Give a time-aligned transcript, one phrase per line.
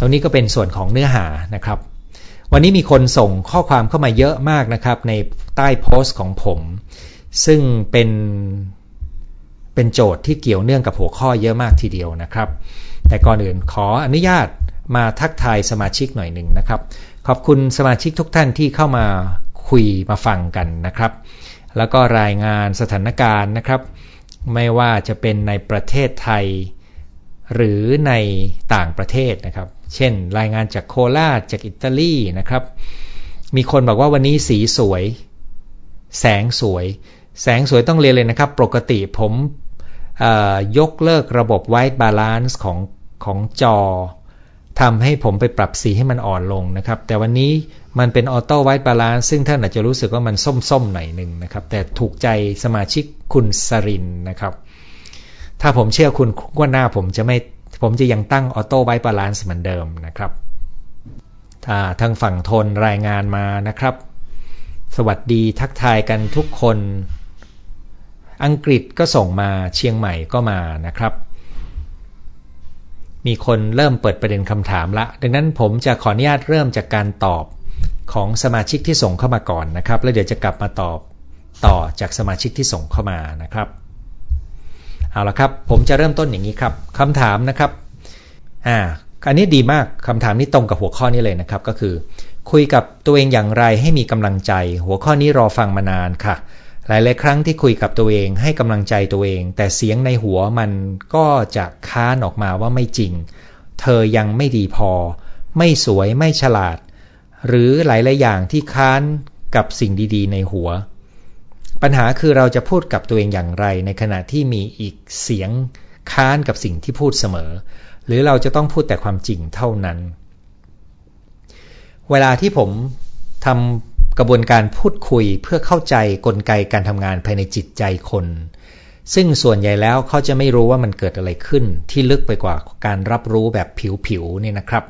[0.00, 1.78] ตรงนี้ก็เป็นส่วนของเนื้อหานะครับ
[2.52, 5.12] วันนี้มีคนส่งข้อความเข้ามาเยอะมากนะครับ ใน
[5.56, 6.60] ใต้โพสต์ของผม
[7.46, 8.10] ซึ่งเป็น
[9.74, 12.48] เป็นโจทย์ที่เกี่ยวเนื่องกับหัวข้อเยอะมากทีเดียวนะครับ
[13.08, 14.46] แต่ก่อนอื่นขออนุญาต
[14.96, 16.80] มาทักทายสมาชิกหน่อยหนึ่งนะครับ
[17.26, 19.06] ขอบคุณสมาชิกทุกท่านที่เข้ามา
[19.68, 21.12] คุยมาฟังกันนะครับ
[21.76, 23.80] แล้วก็รายงานสถานการณ์นะครับ
[24.54, 26.46] ไม่ว่าจะเป็นในประเทศไทย
[27.54, 28.12] หรือใน
[28.74, 32.62] ต่างประเทศนะครับ เช่น รายงานจากโคราชจากอิตาลีนะครับ
[33.56, 35.02] มีคนบอกว่าวันนี้สีสวย
[36.20, 36.86] แสงสวย
[37.42, 39.32] แสงสวยต้องเรียนเลยนะครับ ปกติผม
[40.78, 42.78] ยกเลิกระบบ white balance ของ
[43.24, 43.78] ของจอ
[44.80, 47.52] ทำให้ผมไปปรับสีให้มันอ่อนลงนะครับ แต่วันนี้
[47.98, 52.28] มันเป็น auto white balance ซึ่งท่านอาจจะรู้สึกว่ามันส้มๆหน่อยหนึ่งนะครับ แต่ถูกใจ
[52.64, 54.52] สมาชิกคุณสรินนะครับ
[55.60, 56.28] ถ้าผมเชื่อคุณ
[56.58, 57.36] ว่าหน้าผมจะไม่
[57.82, 60.30] ผมจะยังตั้ง auto white balance เหมือนเดิมนะครับ
[61.66, 63.94] ถ้าทางฝั่งท่านรายงานมานะครับ
[64.96, 66.78] สวัสดีทักทายกันทุกคน
[68.44, 71.12] อังกฤษก็ส่งมาเชียงใหม่ก็มานะครับ
[73.26, 77.44] มีคนเริ่มเปิดประเด็นคำถามละ ดังนั้นผมจะขออนุญาตเริ่มจากการตอบ
[78.12, 80.98] ของสมาชิกที่ส่งเข้ามาก่อนนะครับ แล้วเดี๋ยวจะกลับมาตอบ
[81.66, 83.68] ต่อจากสมาชิกที่ส่งเข้ามานะครับ
[85.12, 87.70] เอาละครับผมจะเริ่มต้นอย่างนี้ครับคำถามนะครับ
[88.66, 88.78] อ่า
[89.26, 91.94] อันนี้ดีมากคำถามนี้ตรงกับหัวข้อนี้เลยนะครับก็คือ
[92.50, 94.52] คุยกับตัวเองอย่างไรให้มีกำลังใจ
[94.84, 96.36] หัวข้อนี้รอฟังมานานค่ะ
[96.88, 100.70] หลายๆครั้งที่คุยกับตัวเองให้กำลังใจตัวเอง แต่เสียงในหัวมัน
[101.14, 103.12] ก็จะค้านออกมาว่าไม่จริง
[103.80, 104.92] เธอยังไม่ดีพอ
[105.58, 106.78] ไม่สวยไม่ฉลาด
[107.46, 109.02] หรือหลายๆอย่างที่ค้าน
[109.56, 110.68] กับสิ่งดีๆ ในหัว
[111.82, 115.50] ปัญหาคือเราจะพูดกับตัวเองอย่างไร ในขณะที่มีอีกเสียง
[116.12, 117.50] ค้านกับสิ่งที่พูดเสมอ
[118.06, 119.98] หรือเราจะต้องพูดแต่ความจริงเท่านั้น
[122.10, 122.70] เวลาที่ผม
[123.46, 128.26] ทำกระบวนการพูดคุยเพื่อเข้าใจกลไกการทำงานภายในจิตใจคน
[129.14, 133.68] ซึ่งส่วนใหญ่แล้วเขาจะไม่รู้ว่ามันเกิดอะไรขึ้นที่ลึกไปกว่าการรับรู้แบบ
[134.06, 134.84] ผิวๆนี่นะครับ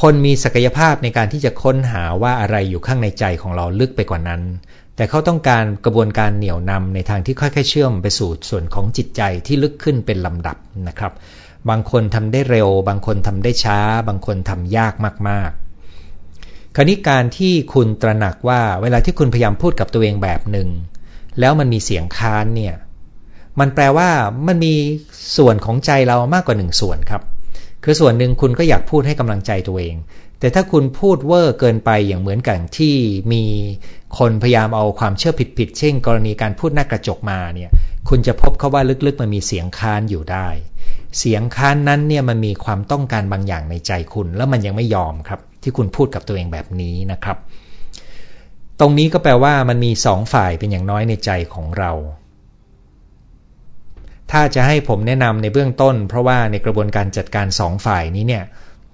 [0.00, 4.42] คนมีศักยภาพในการที่จะค้นหาว่าอะไรอยู่ข้างในใจของเราลึกไปกว่านั้น
[4.96, 10.56] แต่เขาต้องการกระบวนการเหนี่ยวนำในทางที่ค่อยๆเชื่อมไปสู่ส่วนของจิตใจที่ลึกขึ้นเป็นลำดับ
[10.88, 11.12] นะครับ
[11.68, 13.78] บางคนทำได้เร็ว บางคนทำได้ช้า
[14.08, 14.94] บางคนทำยาก
[15.28, 20.68] มากๆ คราวนี้การที่คุณตระหนักว่าเวลาที่คุณพยายามพูดกับตัวเองแบบหนึ่ง
[21.40, 22.74] แล้วมันมีเสียงค้านเนี่ย
[23.60, 24.08] มันแปลว่า
[24.46, 24.74] มันมี
[25.36, 27.22] ส่วนของใจเรามากกว่าหนึ่งส่วนครับ
[27.90, 29.96] คือส่วนหนึ่งคุณก็อยากพูดให้กำลังใจตัวเอง
[30.40, 32.94] แต่ถ้าคุณพูดเวอร์เกินไปอย่างเหมือนกันที่
[33.32, 33.44] มี
[34.18, 37.70] คนพยายามเอาความเชื่อผิดๆเช่น กรณีการพูดหน้ากระจกมาเนี่ย
[38.08, 40.48] คุณจะพบเขาว่าลึกๆมันมีเสียงค้านอยู่ได้
[41.18, 47.36] เสียงค้านนั้นเนี่ยมันมีความต้องการบางอย่างในใจคุณ แล้วมันยังไม่ยอมครับ ที่คุณพูดกับตัวเองแบบนี้นะครับ
[48.80, 51.92] ตรงนี้ก็แปลว่ามันมีสองฝ่ายเป็นอย่างน้อยในใจของเรา
[54.32, 58.44] ถ้าจะให้ผมแนะนำในเบื้องต้น เพราะว่าในกระบวนการจัดการสองฝ่ายนี้เนี่ย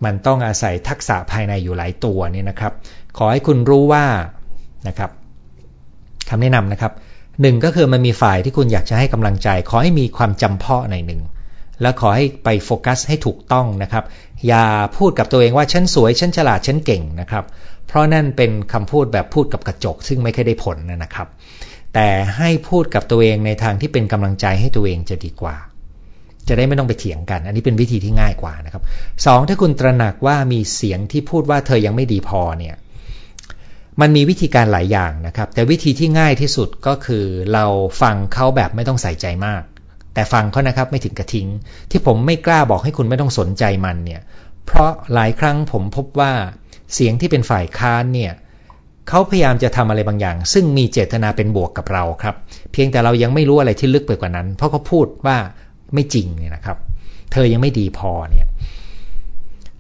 [0.04, 2.72] มันต้องอาศัยทักษะภายในอยู่หลายตัวนี่นะครับ
[3.18, 4.04] ขอให้คุณรู้ว่า
[4.88, 5.10] นะครับ
[6.28, 6.92] คำแนะนำนะครับ
[7.42, 11.20] หนึ่งก็คือมันมีฝ่ายที่คุณอยากจะให้กำลังใจ ขอให้มีความจำเพาะในหนึ่ง
[11.82, 14.04] แล้วขอให้ไปโฟกัสให้ถูกต้องนะครับ
[14.46, 14.64] อย่า
[14.96, 17.44] พูดกับตัวเองว่าฉันสวยฉันฉลาดฉันเก่งนะครับ
[17.86, 21.26] เพราะนั่นเป็นคำพูดแบบพูดกับกระจก ซึ่งไม่เคยได้ผลนะครับ
[21.94, 25.56] แต่ให้พูดกับตัวเองในทางที่เป็นกำลังใจให้ตัวเองจะดีกว่า
[26.48, 28.82] จะได้ไม่ต้องไปเถียงกัน อันนี้เป็นวิธีที่ง่ายกว่านะครับ
[29.26, 32.74] สองถ้าคุณตระหนักว่ามีเสียงที่พูดว่าเธอยังไม่ดีพอเนี่ย
[34.00, 37.64] มันมีวิธีการหลายอย่างนะครับ แต่วิธีที่ง่ายที่สุดก็คือเรา
[38.02, 39.62] ฟังเขาแบบไม่ต้องใส่ใจมาก
[40.14, 41.48] แต่ฟังเขานะครับไม่ถึงกระทิ้ง
[41.90, 44.20] ที่ผมไม่กล้าบอกให้คุณไม่ต้องสนใจมันเนี่ย
[44.66, 46.32] เพราะหลายครั้งผมพบว่า
[46.94, 48.32] เสียงที่เป็นฝ่ายค้านเนี่ย
[49.08, 52.34] เขาพยายามจะทำอะไรบางอย่าง ซึ่งมีเจตนาเป็นบวกกับเราครับ
[52.72, 55.36] เพียงแต่เรายังไม่รู้อะไรที่ลึกไปกว่านั้น เพราะเขาพูดว่า
[55.94, 56.76] ไม่จริงเนี่ยนะครับ
[57.32, 58.46] เธอยังไม่ดีพอเนี่ย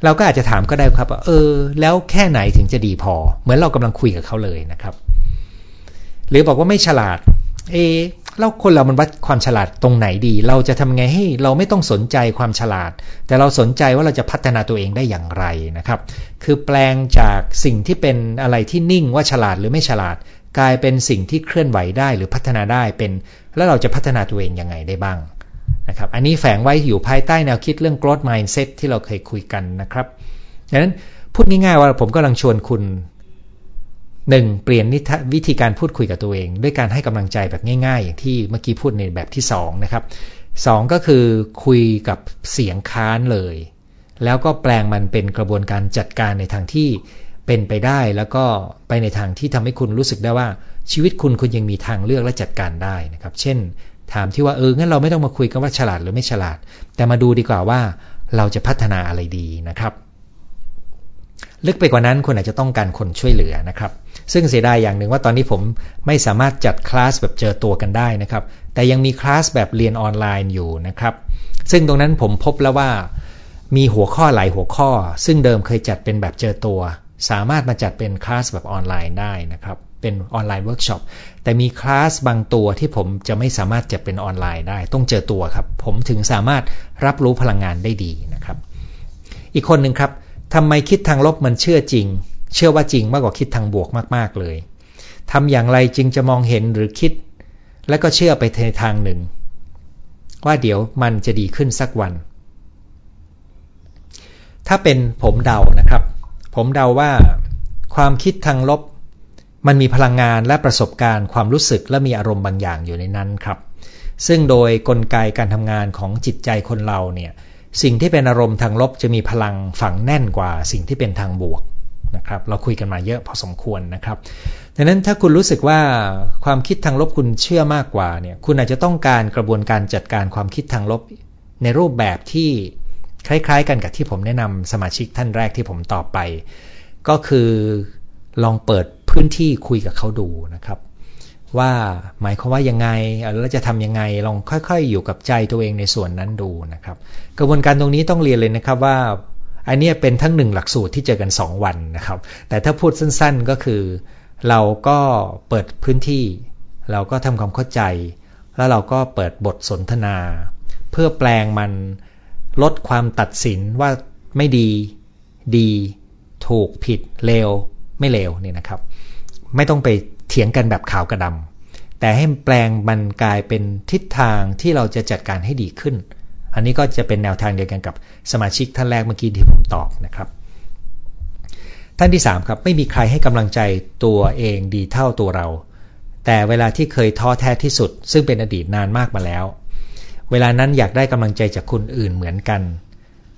[0.04, 1.50] เราก็อาจจะถามก็ได้ครับว่าเออ
[1.80, 4.94] แล้วแค่ไหนถึงจะดีพอ เหมือนเรากำลังคุยกับเขาเลยนะครับ
[6.30, 7.18] หรือบอกว่าไม่ฉลาด
[7.72, 7.76] เอ
[8.38, 12.92] แล้วคนเรามันวัดความฉลาดตรงไหนดี เราจะทำไงให้เราไม่ต้องสนใจความฉลาด
[13.26, 15.44] แต่เราสนใจว่าเราจะพัฒนาตัวเองได้อย่างไร
[15.78, 16.00] นะครับ
[16.44, 20.16] คือแปลงจากสิ่งที่เป็นอะไรที่นิ่งว่าฉลาดหรือไม่ฉลาด
[20.58, 23.12] กลายเป็นสิ่งที่เคลื่อนไหวได้หรือพัฒนาได้เป็น
[23.56, 25.18] แล้วเราจะพัฒนาตัวเองยังไงได้บ้าง
[25.88, 30.06] นะครับ อันนี้แฝงไว้อยู่ภายใต้แนวคิดเรื่อง growth mindset ที่เราเคยคุยกันนะครับ
[30.72, 30.92] ดังนั้น
[31.34, 32.82] พูดง่ายๆว่าผมกำลังชวนคุณ
[34.30, 34.86] หนึ่งเปลี่ยน
[35.34, 40.02] วิธีการพูดคุยกับตัวเอง ด้วยการให้กำลังใจแบบง่าย ๆ อย่างที่เมื่อกี้พูดในแบบที่สองนะครับ
[40.66, 41.24] สองก็คือ
[41.64, 42.18] คุยกับ
[42.52, 43.56] เสียงค้านเลย
[44.24, 46.88] แล้วก็แปลงมันเป็นกระบวนการจัดการในทางที่
[47.46, 48.44] เป็นไปได้แล้วก็
[48.88, 50.48] ไปในทางที่ทำให้คุณรู้สึกได้ว่า
[50.92, 53.58] ชีวิตคุณคุณยังมีทางเลือกและจัดการได้นะครับ เช่น
[54.12, 56.58] ถามที่ว่าเอองั้นเราไม่ต้องมาคุยกันว่าฉลาดหรือไม่ฉลาด
[56.96, 57.80] แต่มาดูดีกว่าว่า
[58.36, 59.92] เราจะพัฒนาอะไรดีนะครับ
[61.66, 63.92] ลึกไปกว่านั้นคุณอาจจะต้องการคนช่วยเหลือนะครับ
[64.32, 65.60] ซึ่งเสียดายอย่างหนึ่งว่าตอนนี้ผม
[66.06, 68.42] ไม่สามารถจัดคลาสแบบเจอตัวกันได้นะครับ
[68.74, 71.14] แต่ยังมีคลาสแบบเรียนออนไลน์อยู่นะครับ
[71.70, 72.90] ซึ่งตรงนั้นผมพบแล้วว่า
[73.76, 74.90] มีหัวข้อหลายหัวข้อ
[75.24, 76.80] ซึ่งเดิมเคยจัดเป็นแบบเจอตัว
[77.30, 81.00] สามารถมาจัดเป็นคลาสแบบออนไลน์ได้นะครับ เป็นออนไลน์เวิร์กช็อป
[81.42, 86.62] แต่มีคลาสบางตัวที่ผมจะไม่สามารถจัดเป็นออนไลน์ได้ ต้องเจอตัวครับ ผมถึงสามารถ
[87.04, 88.56] รับรู้พลังงานได้ดีนะครับ
[89.54, 90.10] อีกคนหนึ่งครับ
[90.54, 92.06] ทำไมคิดทางลบมันเชื่อจริง
[92.54, 94.56] เชื่อว่าจริงมากกว่าคิดทางบวกมาก ๆเลย
[95.32, 97.12] ทำอย่างไรจึงจะมองเห็นหรือคิด
[97.88, 99.18] และก็เชื่อไปในทางหนึ่ง
[100.46, 102.12] ว่าเดี๋ยวมันจะดีขึ้นสักวัน
[104.68, 106.02] ถ้าเป็นผมเดานะครับ
[106.54, 107.10] ผมเดาว่า
[107.94, 108.80] ความคิดทางลบ
[109.66, 113.58] มันมีพลังงานและประสบการณ์ความรู้สึกและมีอารมณ์บางอย่างอยู่ในนั้นครับ
[114.26, 117.32] ซึ่งโดยกลไกการทำงานของจิตใจคนเราเนี่ย
[117.82, 121.62] สิ่งที่เป็นอารมณ์ทางลบจะมีพลังฝังแน่นกว่าสิ่งที่เป็นทางบวก
[122.16, 124.16] นะครับ เราคุยกันมาเยอะพอสมควรนะครับ
[124.76, 125.80] ดังนั้นถ้าคุณรู้สึกว่า
[126.44, 131.00] ความคิดทางลบคุณเชื่อมากกว่าเนี่ย คุณอาจจะต้องการกระบวนการจัดการความคิดทางลบ
[131.62, 132.50] ในรูปแบบที่
[133.28, 136.18] คล้ายๆ กันกับที่ผมแนะนำสมาชิกท่านแรกที่ผมตอบไป
[137.08, 137.48] ก็คือ
[138.44, 140.78] ลองเปิดพื้นที่คุยกับเขาดูนะครับ
[141.58, 141.72] ว่า
[142.22, 142.88] หมายความว่ายังไง
[143.40, 146.96] แล้วจะทำยังไงลองค่อยๆ อยู่กับใจตัวเองในส่วนนั้นดูนะครับ
[147.38, 148.96] กระบวนการตรงนี้ต้องเรียนเลยนะครับว่า
[149.68, 152.18] อันนี้เป็นทั้งหนึ่งหลักสูตรที่เจอกัน 2 วันนะครับ
[152.48, 153.82] แต่ถ้าพูดสั้นๆก็คือ
[154.48, 154.98] เราก็
[155.48, 156.24] เปิดพื้นที่
[156.92, 157.82] เราก็ทำความเข้าใจ
[158.56, 160.16] แล้วเราก็เปิดบทสนทนา
[160.90, 161.72] เพื่อแปลงมัน
[162.62, 163.90] ลดความตัดสินว่า
[164.36, 164.68] ไม่ดี
[165.56, 165.70] ดี
[166.46, 167.50] ถูกผิดเลว
[168.00, 168.80] ไม่เลวเนี่ยนะครับ
[169.56, 169.88] ไม่ต้องไป
[170.28, 175.94] เถียงกันแบบขาวกระดำแต่ให้แปลงมันกลายเป็นทิศทางที่เราจะจัดการให้ดีขึ้น
[176.54, 177.94] อันนี้ก็จะเป็นแนวทางเดียวกันกับ
[178.32, 180.28] สมาชิกท่านแรกเมื่อกี้ที่ผมตอบนะครับ
[181.98, 183.60] ท่านที่3ครับไม่มีใครให้กำลังใจ
[184.04, 185.48] ตัวเองดีเท่าตัวเรา
[186.26, 189.44] แต่เวลาที่เคยท้อแท้ที่สุด ซึ่งเป็นอดีตนานมากมาแล้ว
[190.30, 192.62] เวลานั้นอยากได้กำลังใจจากคนอื่นเหมือนกัน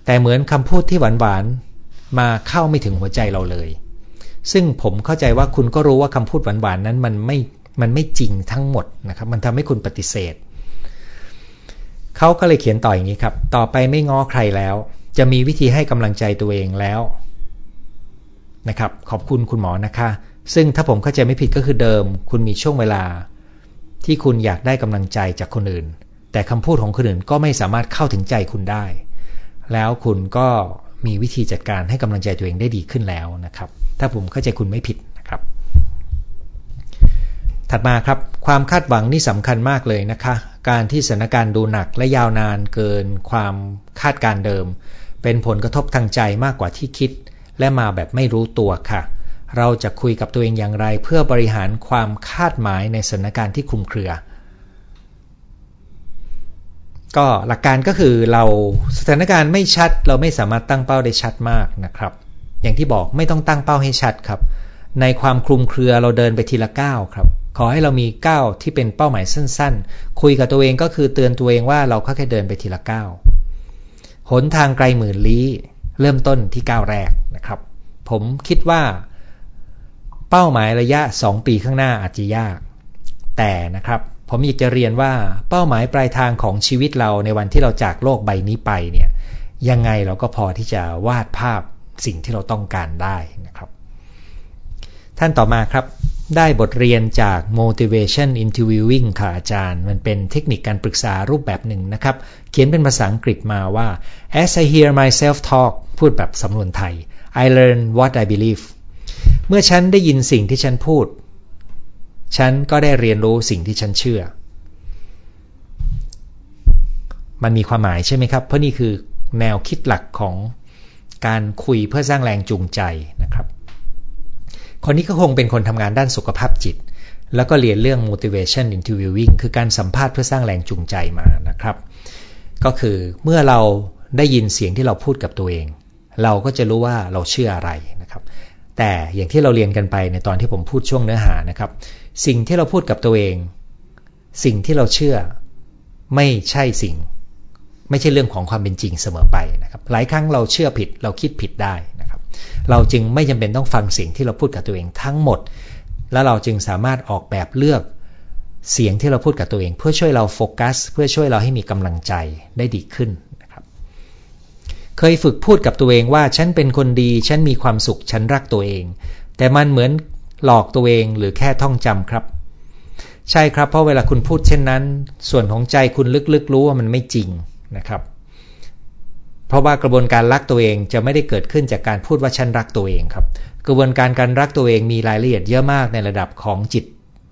[0.06, 3.68] แต่เหมือนคำพูดที่หวานๆมาเข้าไม่ถึงหัวใจเราเลย
[4.52, 7.38] ซึ่งผมเข้าใจว่าคุณก็รู้ว่าคำพูดหวานๆนั้นมันไม่
[7.80, 10.34] มันไม่จริงทั้งหมดนะครับ มันทำให้คุณปฏิเสธ
[12.16, 14.74] เขาก็เลยเขียนต่ออย่างนี้ครับ ต่อไปไม่ง้อใครแล้ว
[15.18, 17.00] จะมีวิธีให้กำลังใจตัวเองแล้ว
[18.68, 20.08] นะครับ ขอบคุณคุณหมอนะคะ
[20.54, 23.04] ซึ่งถ้าผมเข้าใจไม่ผิดก็คือเดิม คุณมีช่วงเวลา
[24.04, 25.86] ที่คุณอยากได้กำลังใจจากคนอื่น
[26.32, 28.84] แต่คำพูดของคนอื่นก็ไม่สามารถเข้าถึงใจคุณได้
[29.72, 30.48] แล้วคุณก็
[31.06, 33.68] มีวิธีจัดการให้กำลังใจตัวเองได้ดีขึ้นแล้วนะครับ
[34.00, 35.40] ถ้าผมเข้าใจคุณไม่ผิดนะครับ
[37.70, 40.34] ถัดมาครับ ความคาดหวังนี่สำคัญมากเลยนะคะ
[40.68, 43.54] การที่สถานการณ์ดูหนักและยาวนานเกินความ
[44.00, 44.66] คาดการเดิม
[45.22, 47.10] เป็นผลกระทบทางใจมากกว่าที่คิด
[47.58, 49.02] และมาแบบไม่รู้ตัวค่ะ
[49.56, 54.10] เราจะคุยกับตัวเองอย่างไร เพื่อบริหารความคาดหมายในสถานการณ์ที่คลุมเครือ
[57.16, 58.44] ก็หลักการก็คือเรา
[58.98, 62.12] สถานการณ์ไม่ชัด เราไม่สามารถตั้งเป้าได้ชัดมากนะครับ
[62.62, 64.40] อย่างที่บอกไม่ต้องตั้งเป้าให้ชัดครับ
[65.00, 73.08] ในความคลุมเครือเราเดินไปทีละก้าวครับ ขอให้เรามีก้าวที่เป็นเป้าหมายสั้น ๆ คุยกับตัวเองก็คือเตือนตัวเองว่าเราแค่เดินไปทีละก้าว
[74.30, 75.46] หนทางไกลหมื่นลี้
[76.00, 77.60] เริ่มต้นที่ก้าวแรกนะครับ
[78.10, 78.82] ผมคิดว่า
[80.30, 82.58] เป้าหมายระยะ 2 ปีข้างหน้าอาจจะยาก
[83.38, 85.12] แต่นะครับ ผมอยากจะเรียนว่า
[85.50, 89.08] เป้าหมายปลายทางของชีวิตเราในวันที่เราจากโลกใบนี้ไปเนี่ย
[89.68, 91.60] ยังไงเราก็พอที่จะวาดภาพ
[92.06, 93.68] สิ่งที่เราต้องการได้นะครับ
[95.18, 95.84] ท่านต่อมาครับ
[96.34, 102.16] ได้บทเรียนจาก motivation interviewing ค่ะอาจารย์ มันเป็นเทคนิคการปรึกษารูปแบบหนึ่งนะครับ
[102.50, 103.88] เขียนเป็นภาษาอังกฤษมาว่า
[104.42, 106.94] as I hear myself talk พูดแบบสำนวนไทย
[107.42, 108.62] I learn what I believe
[109.48, 111.06] เมื่อฉันได้ยินสิ่งที่ฉันพูด
[112.36, 114.20] ฉันก็ได้เรียนรู้สิ่งที่ฉันเชื่อ
[117.42, 118.92] มันมีความหมายใช่ไหมครับ เพราะนี่คือ
[119.40, 120.34] แนวคิดหลักของ
[121.26, 122.80] การคุยเพื่อสร้างแรงจูงใจ
[123.22, 123.46] นะครับ
[124.84, 126.76] คนนี้ก็คงเป็นคนทำงานด้านสุขภาพจิต
[127.36, 131.76] แล้วก็เรียนเรื่อง motivation interviewing คือการสัมภาษณ์เพื่อสร้างแรงจูงใจมานะครับ
[132.64, 133.60] ก็คือเมื่อเรา
[134.16, 135.66] ได้ยินเสียงที่เราพูดกับตัวเอง
[136.22, 137.70] เราก็จะรู้ว่าเราเชื่ออะไร
[138.02, 138.22] นะครับ
[138.78, 141.70] แต่อย่างที่เราเรียนกันไปในตอนที่ผมพูดช่วงเนื้อหานะครับ
[142.26, 143.36] สิ่งที่เราพูดกับตัวเอง
[144.44, 145.16] สิ่งที่เราเชื่อ
[146.16, 146.96] ไม่ใช่สิ่ง
[147.90, 151.74] ไม่ใช่เรื่องของความเป็นจริงเสมอไปนะครับ หลายครั้งเราเชื่อผิดเราคิดผิดได้
[152.70, 155.38] เราจึงไม่จำเป็นต้องฟังสิ่งที่เราพูดกับตัวเองทั้งหมด
[156.12, 157.82] แล้วเราจึงสามารถออกแบบเลือก
[158.72, 162.12] เสียงที่เราพูดกับตัวเอง เพื่อช่วยเราโฟกัส เพื่อช่วยเราให้มีกำลังใจ
[162.58, 163.10] ได้ดีขึ้น
[163.42, 163.62] นะครับ
[164.98, 168.84] เคยฝึกพูดกับตัวเองว่าฉันเป็นคนดี ฉันมีความสุข ฉันรักตัวเอง
[169.36, 169.90] แต่มันเหมือน
[170.44, 172.24] หลอกตัวเองหรือแค่ท่องจำครับ
[173.30, 174.82] ใช่ครับ เพราะเวลาคุณพูดเช่นนั้น
[175.30, 177.28] ส่วนของใจคุณลึกๆรู้ว่ามันไม่จริง
[177.76, 178.02] นะครับ
[179.48, 183.24] เพราะว่ากระบวนการรักตัวเองจะไม่ได้เกิดขึ้นจากการพูดว่าฉันรักตัวเองครับ
[183.66, 186.84] กระบวนการการรักตัวเองมีรายละเอียดเยอะมากในระดับของจิต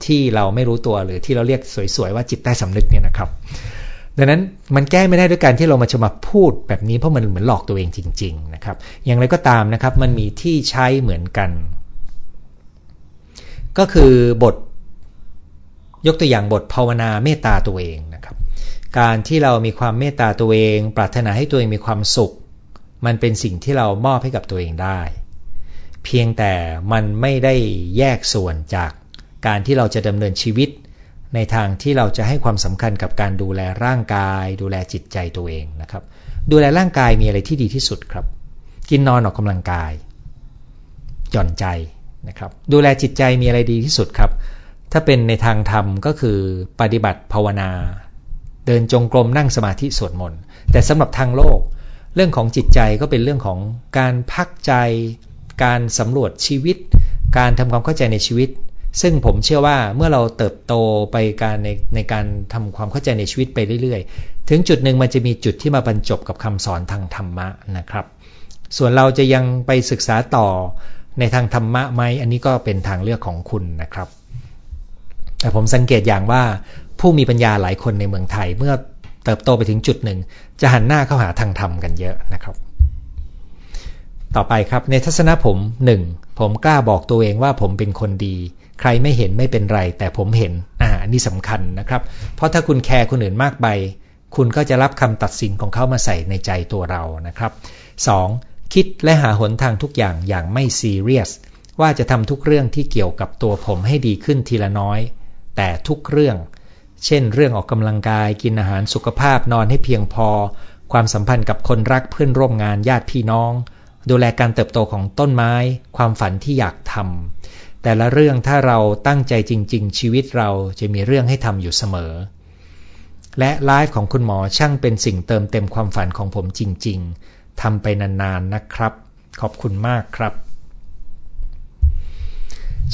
[0.07, 1.61] ที่เราไม่รู้ตัวหรือที่เราเรียก
[1.97, 3.29] สวยๆว่าจิตใต้สำนึกเนี่ยนะครับ
[4.19, 4.41] ดังนั้น
[4.77, 11.51] มันแก้ไม่ได้ด้วยการที่เรามาจะมาพูดแบบนี้เพราะมันเหมือนหลอกตัวเองจริง ๆนะครับ อย่างไรก็ตามนะครับ มันมีที่ใช้เหมือนกัน
[13.79, 14.55] ก็คือบท
[16.07, 18.14] ยกตัวอย่างบทภาวนาเมตตาตัวเองน
[18.99, 22.33] การที่เรามีความเมตตาตัวเอง ปรารถนาให้ตัวเองมีความสุข
[23.07, 25.01] มันเป็นสิ่งที่เรามอบให้กับตัวเองได้
[26.05, 26.55] เพียงแต่
[26.93, 27.55] มันไม่ได้
[27.97, 28.91] แยกส่วนจาก
[29.47, 30.69] การที่เราจะดำเนินชีวิต
[31.35, 36.03] ในทางที่เราจะให้ความสำคัญกับการดูแลร่างกาย ดูแลจิตใจตัวเองนะครับ
[36.51, 38.25] ดูแลร่างกายมีอะไรที่ดีที่สุดครับ
[38.91, 39.93] กินนอนออกกำลังกาย
[41.33, 41.67] หย่อนใจ
[42.29, 44.31] นะครับ ดูแลจิตใจมีอะไรดีที่สุดครับ
[44.93, 46.39] ถ้าเป็นในทางธรรมก็คือ
[46.81, 47.71] ปฏิบัติภาวนา
[48.67, 50.41] เดินจงกรมนั่งสมาธิสวดมนต์
[50.73, 51.59] แต่สำหรับทางโลก
[52.15, 53.59] เรื่องของจิตใจก็เป็นเรื่องของ
[53.99, 54.73] การพักใจ
[55.65, 56.77] การสำรวจชีวิต
[57.39, 58.49] การทำความเข้าใจในชีวิต
[59.03, 60.75] ซึ่งผมเชื่อว่าเมื่อเราเติบโต
[61.13, 68.07] ไปการในในการทำความเข้าใจในชีวิตไปเรื่อยๆ ถึงจุดหนึ่งมันจะมีจุดที่มาบรรจบกับคำสอนทางธรรมะนะครับ
[68.77, 70.47] ส่วนเราจะยังไปศึกษาต่อ
[71.19, 74.09] ในทางธรรมะไหมอันนี้ก็เป็นทางเลือกของคุณนะครับ
[75.41, 76.43] แต่ผมสังเกตอย่างว่า
[77.07, 78.75] ผู้มีปัญญาหลายคนในเมืองไทย เมื่อ
[79.25, 80.19] เติบโตไปถึงจุดหนึ่ง
[80.61, 82.55] จะหันหน้าเข้าหาทางธรรมกันเยอะนะครับ
[84.37, 86.03] ต่อไปครับในทัศนะผมหนึ่ง
[86.41, 88.37] ผมกล้าบอกตัวเองว่าผมเป็นคนดี
[88.81, 92.03] ใครไม่เห็นไม่เป็นไร แต่ผมเห็นอ่านี่สำคัญนะครับ
[92.35, 93.67] เพราะถ้าคุณแคร์คนอื่นมากไป
[94.37, 97.53] คุณก็จะรับคำตัดสินของเขามาใส่ในใจตัวเรานะครับ
[98.13, 98.75] 2.
[98.75, 101.31] คิดและหาหนทางทุกอย่างอย่างไม่ซีเรียส
[101.81, 105.01] ว่าจะทำทุกเรื่องที่เกี่ยวกับตัวผมให้ดีขึ้นทีละน้อย
[105.57, 106.37] แต่ทุกเรื่อง
[107.05, 110.29] เช่น เรื่องออกกำลังกายกินอาหารสุขภาพนอนให้เพียงพอ
[110.93, 113.53] ความสัมพันธ์กับคนรักเพื่อนร่วมงานญาติพี่น้อง
[114.11, 115.55] ดูแลการเติบโตของต้นไม้
[115.97, 122.13] ความฝันที่อยากทำแต่ละเรื่องถ้าเราตั้งใจจริง ๆ ชีวิตเราจะมีเรื่องให้ทำอยู่เสมอ
[123.39, 126.99] และไลฟ์ของคุณหมอช่างเป็นสิ่งเติมเต็มความฝันของผมจริง
[127.31, 128.93] ๆทำไปนานๆนะครับ
[129.41, 130.33] ขอบคุณมากครับ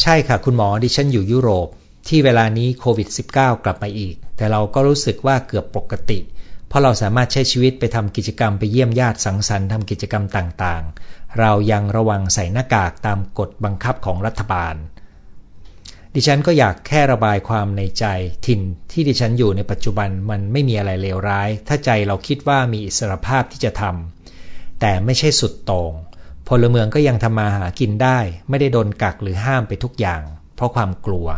[0.01, 1.69] ใช่ค่ะคุณหมอดิฉันอยู่ยุโรป
[2.09, 6.19] ที่เวลานี้โควิด -19 กลับมาอีก แต่เราก็รู้สึกว่าเกือบปกติ
[6.69, 14.75] เพราะเราสามารถใช้ชีวิตไปทำกิจกรรมไปเยี่ยมญาติสังสรรค์ทำกิจกรรมต่างๆ เรายังระวังใส่หน้ากากตามกฎบังคับของรัฐบาล
[16.15, 18.05] ดิฉันก็อยากแค่ระบายความในใจ
[18.47, 18.61] ถิ่น
[18.93, 25.93] ที่ดิฉันอยู่ในปัจจุบันมันไม่มีอะไรเลวร้าย ถ้าใจเราคิดว่ามีอิสรภาพที่จะทำแต่ไม่ใช่สุดโตง่ง
[26.49, 30.23] พลเมืองก็ยังทำมาหากินได้ ไม่ได้โดนกักหรือห้ามไปทุกอย่าง
[30.55, 31.29] เพราะความกลัว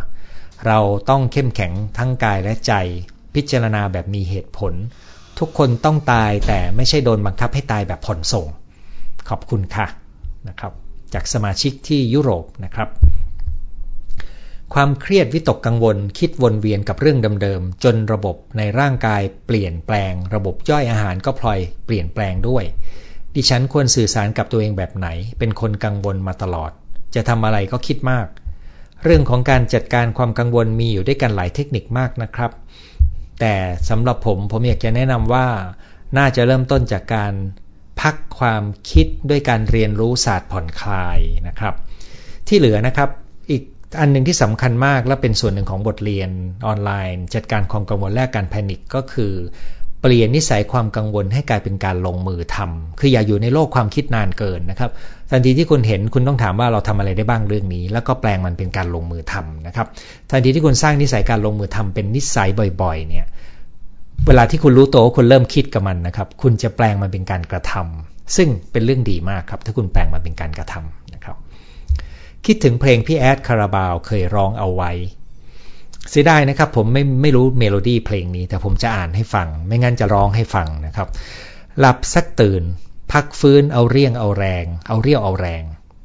[0.67, 0.79] เรา
[1.11, 2.73] ต้องเข้มแข็งทั้งกายและใจ
[3.35, 4.73] พิจารณาแบบมีเหตุผล
[5.39, 8.47] ทุกคนต้องตายแต่ไม่ใช่โดนบังคับให้ตายแบบผ่อนส่ง
[9.29, 9.87] ขอบคุณค่ะ
[10.49, 10.73] นะครับ
[11.15, 12.89] จากสมาชิกที่ยุโรปนะครับ
[14.75, 22.65] ความเครียดวิตกกังวลคิดวนเวียนกับเรื่องเดิมๆ จนระบบในร่างกายเปลี่ยนแปลง ระบบย่อยอาหารก็พลอยเปลี่ยนแปลงด้วย
[23.35, 26.71] ดิฉันควรสื่อสารกับตัวเองแบบไหน เป็นคนกังวลมาตลอด
[27.15, 28.27] จะทำอะไรก็คิดมาก
[29.05, 32.51] เรื่องของการจัดการความกังวลมีอยู่ด้วยกันหลายเทคนิคมากนะครับ
[33.41, 33.55] แต่
[33.89, 35.47] สำหรับผมผมอยากจะแนะนำว่า
[36.19, 37.33] น่าจะเริ่มต้นจากการ
[38.01, 41.19] พักความคิดด้วยการเรียนรู้ศาสตร์ผ่อนคลาย
[41.49, 41.75] นะครับ
[42.49, 43.09] ที่เหลือนะครับ
[43.51, 43.63] อีก
[44.01, 46.31] อันหนึ่งที่สำคัญมากและเป็นส่วนหนึ่งของบทเรียน
[46.67, 49.33] ออนไลน์ จัดการความกังวลและการแพนิคก็คือ
[50.03, 54.91] เปลี่ยนนิสัยความกังวลให้กลายเป็นการลงมือทำคืออย่าอยู่ในโลกความคิดนานเกินนะครับ
[55.31, 59.87] ทันทีที่คุณเห็นคุณต้องถามว่าเราทำอะไรได้บ้างเรื่องนี้ แล้วก็แปลงมันเป็นการลงมือทำนะครับ
[60.31, 62.49] ทันทีที่คุณสร้างนิสัยการลงมือทำเป็นนิสัย
[62.83, 63.27] บ่อย ๆ เนี่ย
[64.27, 71.37] เวลาที่คุณรู้ตัวว่าคุณเริ่มคิดกับมันนะครับ คุณจะแปลงมันเป็นการกระทำซึ่งเป็นเรื่องดีมากครับ ถ้าคุณแปลงมันเป็นการกระทำนะครับ
[72.47, 74.93] คิดถึงเพลงพี่แอดคาราบาวเคยร้องเอาไว้
[76.11, 81.09] เสียดายนะครับ ผมไม่ไม่รู้เมโลดี้เพลงนี้ แต่ผมจะอ่านให้ฟัง ไม่งั้นจะร้องให้ฟังนะครับ
[81.79, 82.63] หลับสักตื่น
[83.13, 85.63] พักฟื้นเอาเรี่ยงเอาแรง เอาเรี่ยวเอาแรง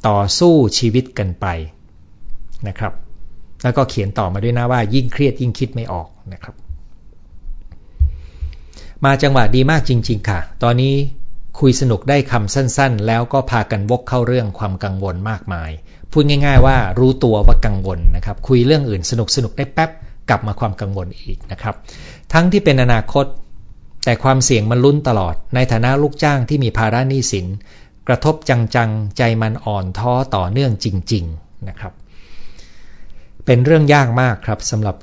[0.08, 1.46] ต่อสู้ชีวิตกันไป
[2.68, 2.94] นะครับ
[3.64, 6.56] แล้วก็เขียนต่อมาด้วยนะว่า ยิ่งเครียดยิ่งคิดไม่ออกนะครับ
[9.06, 10.96] มาจังหวะดีมากจริง ๆ ค่ะ ตอนนี้
[11.60, 15.72] คุยสนุกได้คำสั้น ๆ แล้วก็พากันวกเข้าเรื่องความกังวลมากมาย
[16.12, 19.90] พูดง่าย ๆ ว่ารู้ตัวว่ากังวลนะครับ คุยเรื่องอื่นสนุกสนุกได้แป๊บ
[20.30, 21.76] กลับมาความกังวลอีกนะครับ
[22.34, 23.26] ทั้งที่เป็นอนาคต
[24.06, 27.46] แต่ความเสี่ยงมันลุ้นตลอด ในฐานะลูกจ้างที่มีภาระหนี้สิน
[28.08, 31.94] กระทบจังๆ ใจมันอ่อนท้อต่อเนื่องจริง ๆนะครับ
[33.46, 34.96] เป็นเรื่องยากมากครับสำหรับ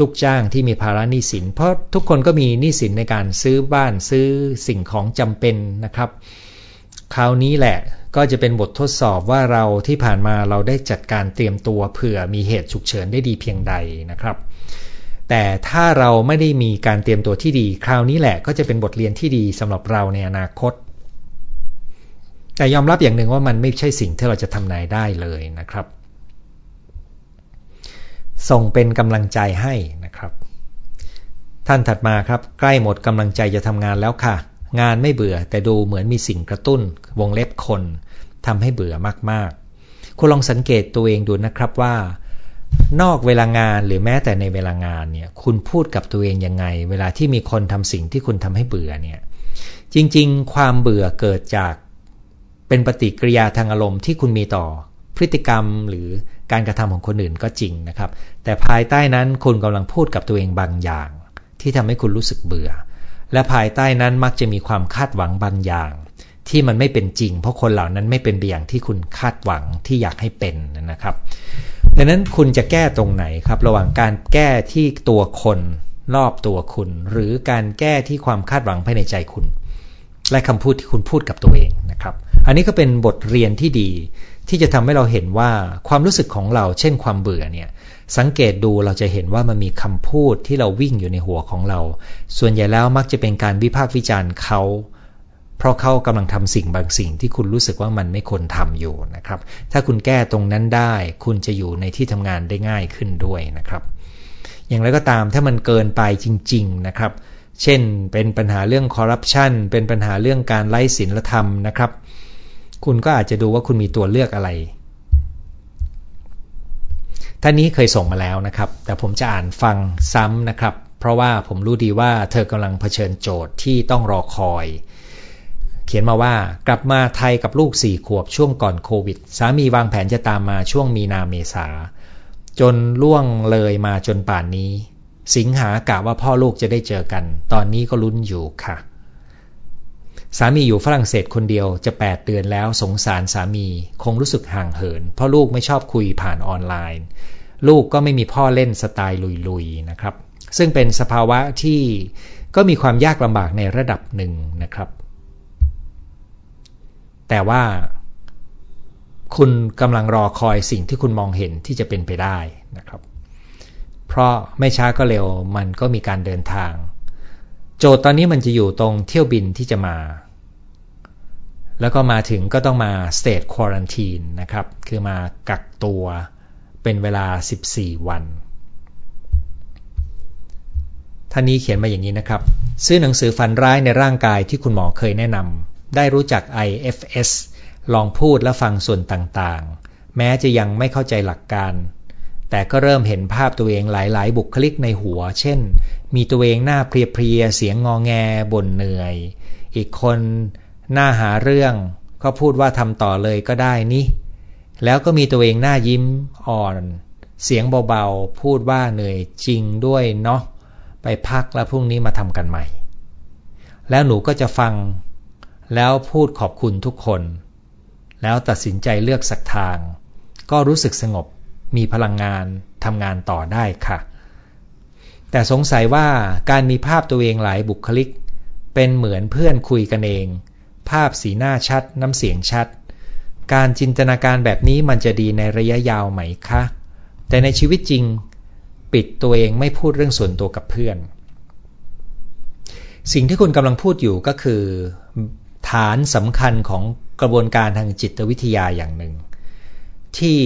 [0.00, 4.26] ลูกจ้างที่มีภาระหนี้สิน เพราะทุกคนก็มีหนี้สินในการซื้อบ้านซื้อ
[4.66, 6.10] สิ่งของจำเป็นนะครับ
[7.14, 7.78] คราวนี้แหละ
[8.16, 13.74] ก็จะเป็นบททดสอบว่าเราที่ผ่านมาเราได้จัดการเตรียมตัวเผื่อมีเหตุฉุกเฉินได้ดีเพียงใด
[14.10, 14.36] นะครับ
[15.28, 20.72] แต่ถ้าเราไม่ได้มีการเตรียมตัวที่ดี คราวนี้แหละก็จะเป็นบทเรียนที่ดีสำหรับเราในอนาคต
[22.56, 25.86] แต่ยอมรับอย่างหนึ่งว่ามันไม่ใช่สิ่งที่เราจะทำนายได้เลยนะครับ
[28.50, 29.74] ส่งเป็นกำลังใจให้
[30.04, 30.32] นะครับ
[31.68, 34.36] ท่านถัดมาครับ ใกล้หมดกำลังใจจะทำงานแล้วค่ะ
[34.80, 36.80] งานไม่เบื่อแต่ดูเหมือนมีสิ่งกระตุ้น
[37.20, 37.82] วงเล็บคน
[38.46, 38.94] ทำให้เบื่อ
[39.30, 41.94] มากๆ คุณลองสังเกตตัวเองดูนะครับว่า
[43.00, 49.20] นอกเวลางานหรือแม้แต่ในเวลางานเนี่ยคุณพูดกับตัวเองยังไง เวลาที่มีคนทำสิ่งที่คุณทำให้เบื่อเนี่ย
[49.94, 51.74] จริงๆ ความเบื่อเกิดจาก
[52.68, 54.66] เป็นปฏิกิริยาทางอารมณ์ที่คุณมีต่อ
[55.16, 56.08] พฤติกรรมหรือ
[56.52, 58.10] การกระทำของคนอื่นก็จริงนะครับ
[58.44, 61.08] แต่ภายใต้นั้นคุณกำลังพูดกับตัวเองบางอย่าง
[61.60, 62.70] ที่ทำให้คุณรู้สึกเบื่อ
[63.32, 65.92] และภายใต้นั้นมักจะมีความคาดหวังบางอย่าง
[66.48, 70.56] ที่มันไม่เป็นจริง เพราะคนเหล่านั้นไม่เป็นอย่างที่คุณคาดหวังที่อยากให้เป็น
[70.90, 71.14] นะครับ
[71.96, 75.58] ดังนั้นคุณจะแก้ตรงไหนครับ ระหว่างการแก้ที่ตัวคน
[76.14, 79.44] รอบตัวคุณ หรือการแก้ที่ความคาดหวังภายในใจคุณ
[80.30, 82.14] และคำพูดที่คุณพูดกับตัวเองนะครับ
[82.46, 83.90] อันนี้ก็เป็นบทเรียนที่ดี
[84.50, 85.50] ที่จะทำให้เราเห็นว่า
[85.88, 87.68] ความรู้สึกของเรา เช่นความเบื่อเนี่ย
[88.16, 91.80] สังเกตดูเราจะเห็นว่ามันมีคำพูดที่เราวิ่งอยู่ในหัวของเรา
[92.38, 94.62] ส่วนใหญ่แล้วมักจะเป็นการวิพากษ์วิจารณ์เขา
[95.58, 99.40] เพราะเขากำลังทำสิ่งบางสิ่งที่คุณรู้สึกว่ามันไม่ควรทำอยู่นะครับ
[99.72, 103.82] ถ้าคุณแก้ตรงนั้นได้ คุณจะอยู่ในที่ทำงานได้ง่ายขึ้นด้วยนะครับ
[104.68, 107.12] อย่างไรก็ตามถ้ามันเกินไปจริง ๆนะครับ
[107.62, 107.80] เช่น
[108.12, 111.90] เป็นปัญหาเรื่องคอร์รัปชันเป็นปัญหาเรื่องการไล่ศีลธรรมนะครับ
[112.84, 114.50] คุณก็อาจจะดูว่าคุณมีตัวเลือกอะไร
[117.42, 119.76] ท่านนี้เคยส่งมาแล้วนะครับ แต่ผมจะอ่านฟัง
[120.14, 124.66] ซ้ำนะครับ เพราะว่าผมรู้ดีว่าเธอกำลังเผชิญโจทย์ที่ต้องรอคอย
[125.86, 126.34] เขียนมาว่า
[126.66, 131.66] กลับมาไทยกับลูกสี่ขวบช่วงก่อนโควิด สามีวางแผนจะตามมาช่วงมีนาเมษา
[132.60, 134.72] จนล่วงเลยมาจนป่านนี้
[135.36, 138.76] สิงหากะว่าพ่อลูกจะได้เจอกัน ตอนนี้ก็ลุ้นอยู่ค่ะ
[140.38, 143.66] สามีอยู่ฝรั่งเศสคนเดียวจะ 8 เดือนแล้วสงสารสามี
[144.04, 147.04] คงรู้สึกห่างเหิน เพราะลูกไม่ชอบคุยผ่านออนไลน์
[147.68, 150.14] ลูกก็ไม่มีพ่อเล่นสไตล์ลุยๆนะครับ
[150.58, 151.80] ซึ่งเป็นสภาวะที่
[152.56, 154.88] ก็มีความยากลำบากในระดับหนึ่งนะครับ
[157.28, 157.62] แต่ว่า
[159.36, 162.38] คุณกำลังรอคอยสิ่งที่คุณมองเห็นที่จะเป็นไปได้
[162.76, 163.00] นะครับ
[164.08, 166.72] เพราะไม่ช้าก็เร็วมันก็มีการเดินทาง
[167.82, 169.96] โจทย์ตอนนี้มันจะอยู่ตรงเที่ยวบินที่จะมา
[171.80, 175.16] แล้วก็มาถึงก็ต้องมา state quarantine นะครับ คือมา
[175.48, 176.04] กักตัว
[176.82, 177.26] เป็นเวลา
[177.66, 178.24] 14 วัน
[181.32, 182.40] ท่านนี้เขียนมาอย่างนี้นะครับ
[182.84, 187.30] ซื้อหนังสือฝันร้ายในร่างกายที่คุณหมอเคยแนะนำได้รู้จัก IFS
[187.94, 191.74] ลองพูดและฟังส่วนต่างๆ แม้จะยังไม่เข้าใจหลักการ
[192.50, 195.60] แต่ก็เริ่มเห็นภาพตัวเองหลายๆ บุคลิกในหัว เช่น
[196.14, 198.12] มีตัวเองหน้าเพลียๆเสียงงอแง
[198.52, 199.14] บ่นเหนื่อย
[199.76, 200.18] อีกคน
[200.92, 201.74] หน้าหาเรื่อง
[202.22, 204.04] ก็พูดว่าทำต่อเลยก็ได้นี่
[204.84, 206.04] แล้วก็มีตัวเองหน้ายิ้ม
[206.48, 206.76] อ่อน
[207.44, 210.42] เสียงเบาๆ พูดว่าเหนื่อยจริงด้วยเนาะ
[211.02, 212.64] ไปพักแล้วพรุ่งนี้มาทำกันใหม่
[213.90, 214.74] แล้วหนูก็จะฟัง
[215.74, 217.22] แล้วพูดขอบคุณทุกคน
[218.22, 219.78] แล้วตัดสินใจเลือกสักทาง
[220.50, 221.26] ก็รู้สึกสงบ
[221.76, 222.44] มีพลังงาน
[222.84, 223.98] ทำงานต่อได้ค่ะ
[225.30, 226.06] แต่สงสัยว่า
[226.50, 228.08] การมีภาพตัวเองหลายบุคลิก
[228.74, 230.26] เป็นเหมือนเพื่อนคุยกันเอง
[230.90, 232.66] ภาพสีหน้าชัด น้ำเสียงชัด
[233.52, 236.62] การจินตนาการแบบนี้มันจะดีในระยะยาวไหมคะ
[237.28, 238.04] แต่ในชีวิตจริง
[238.92, 240.96] ปิดตัวเองไม่พูดเรื่องส่วนตัวกับเพื่อน
[243.12, 244.62] สิ่งที่คุณกำลังพูดอยู่ก็คือ
[245.70, 246.82] ฐานสำคัญของ
[247.20, 249.14] กระบวนการทางจิตวิทยาอย่างหนึ่ง
[250.18, 250.38] ที่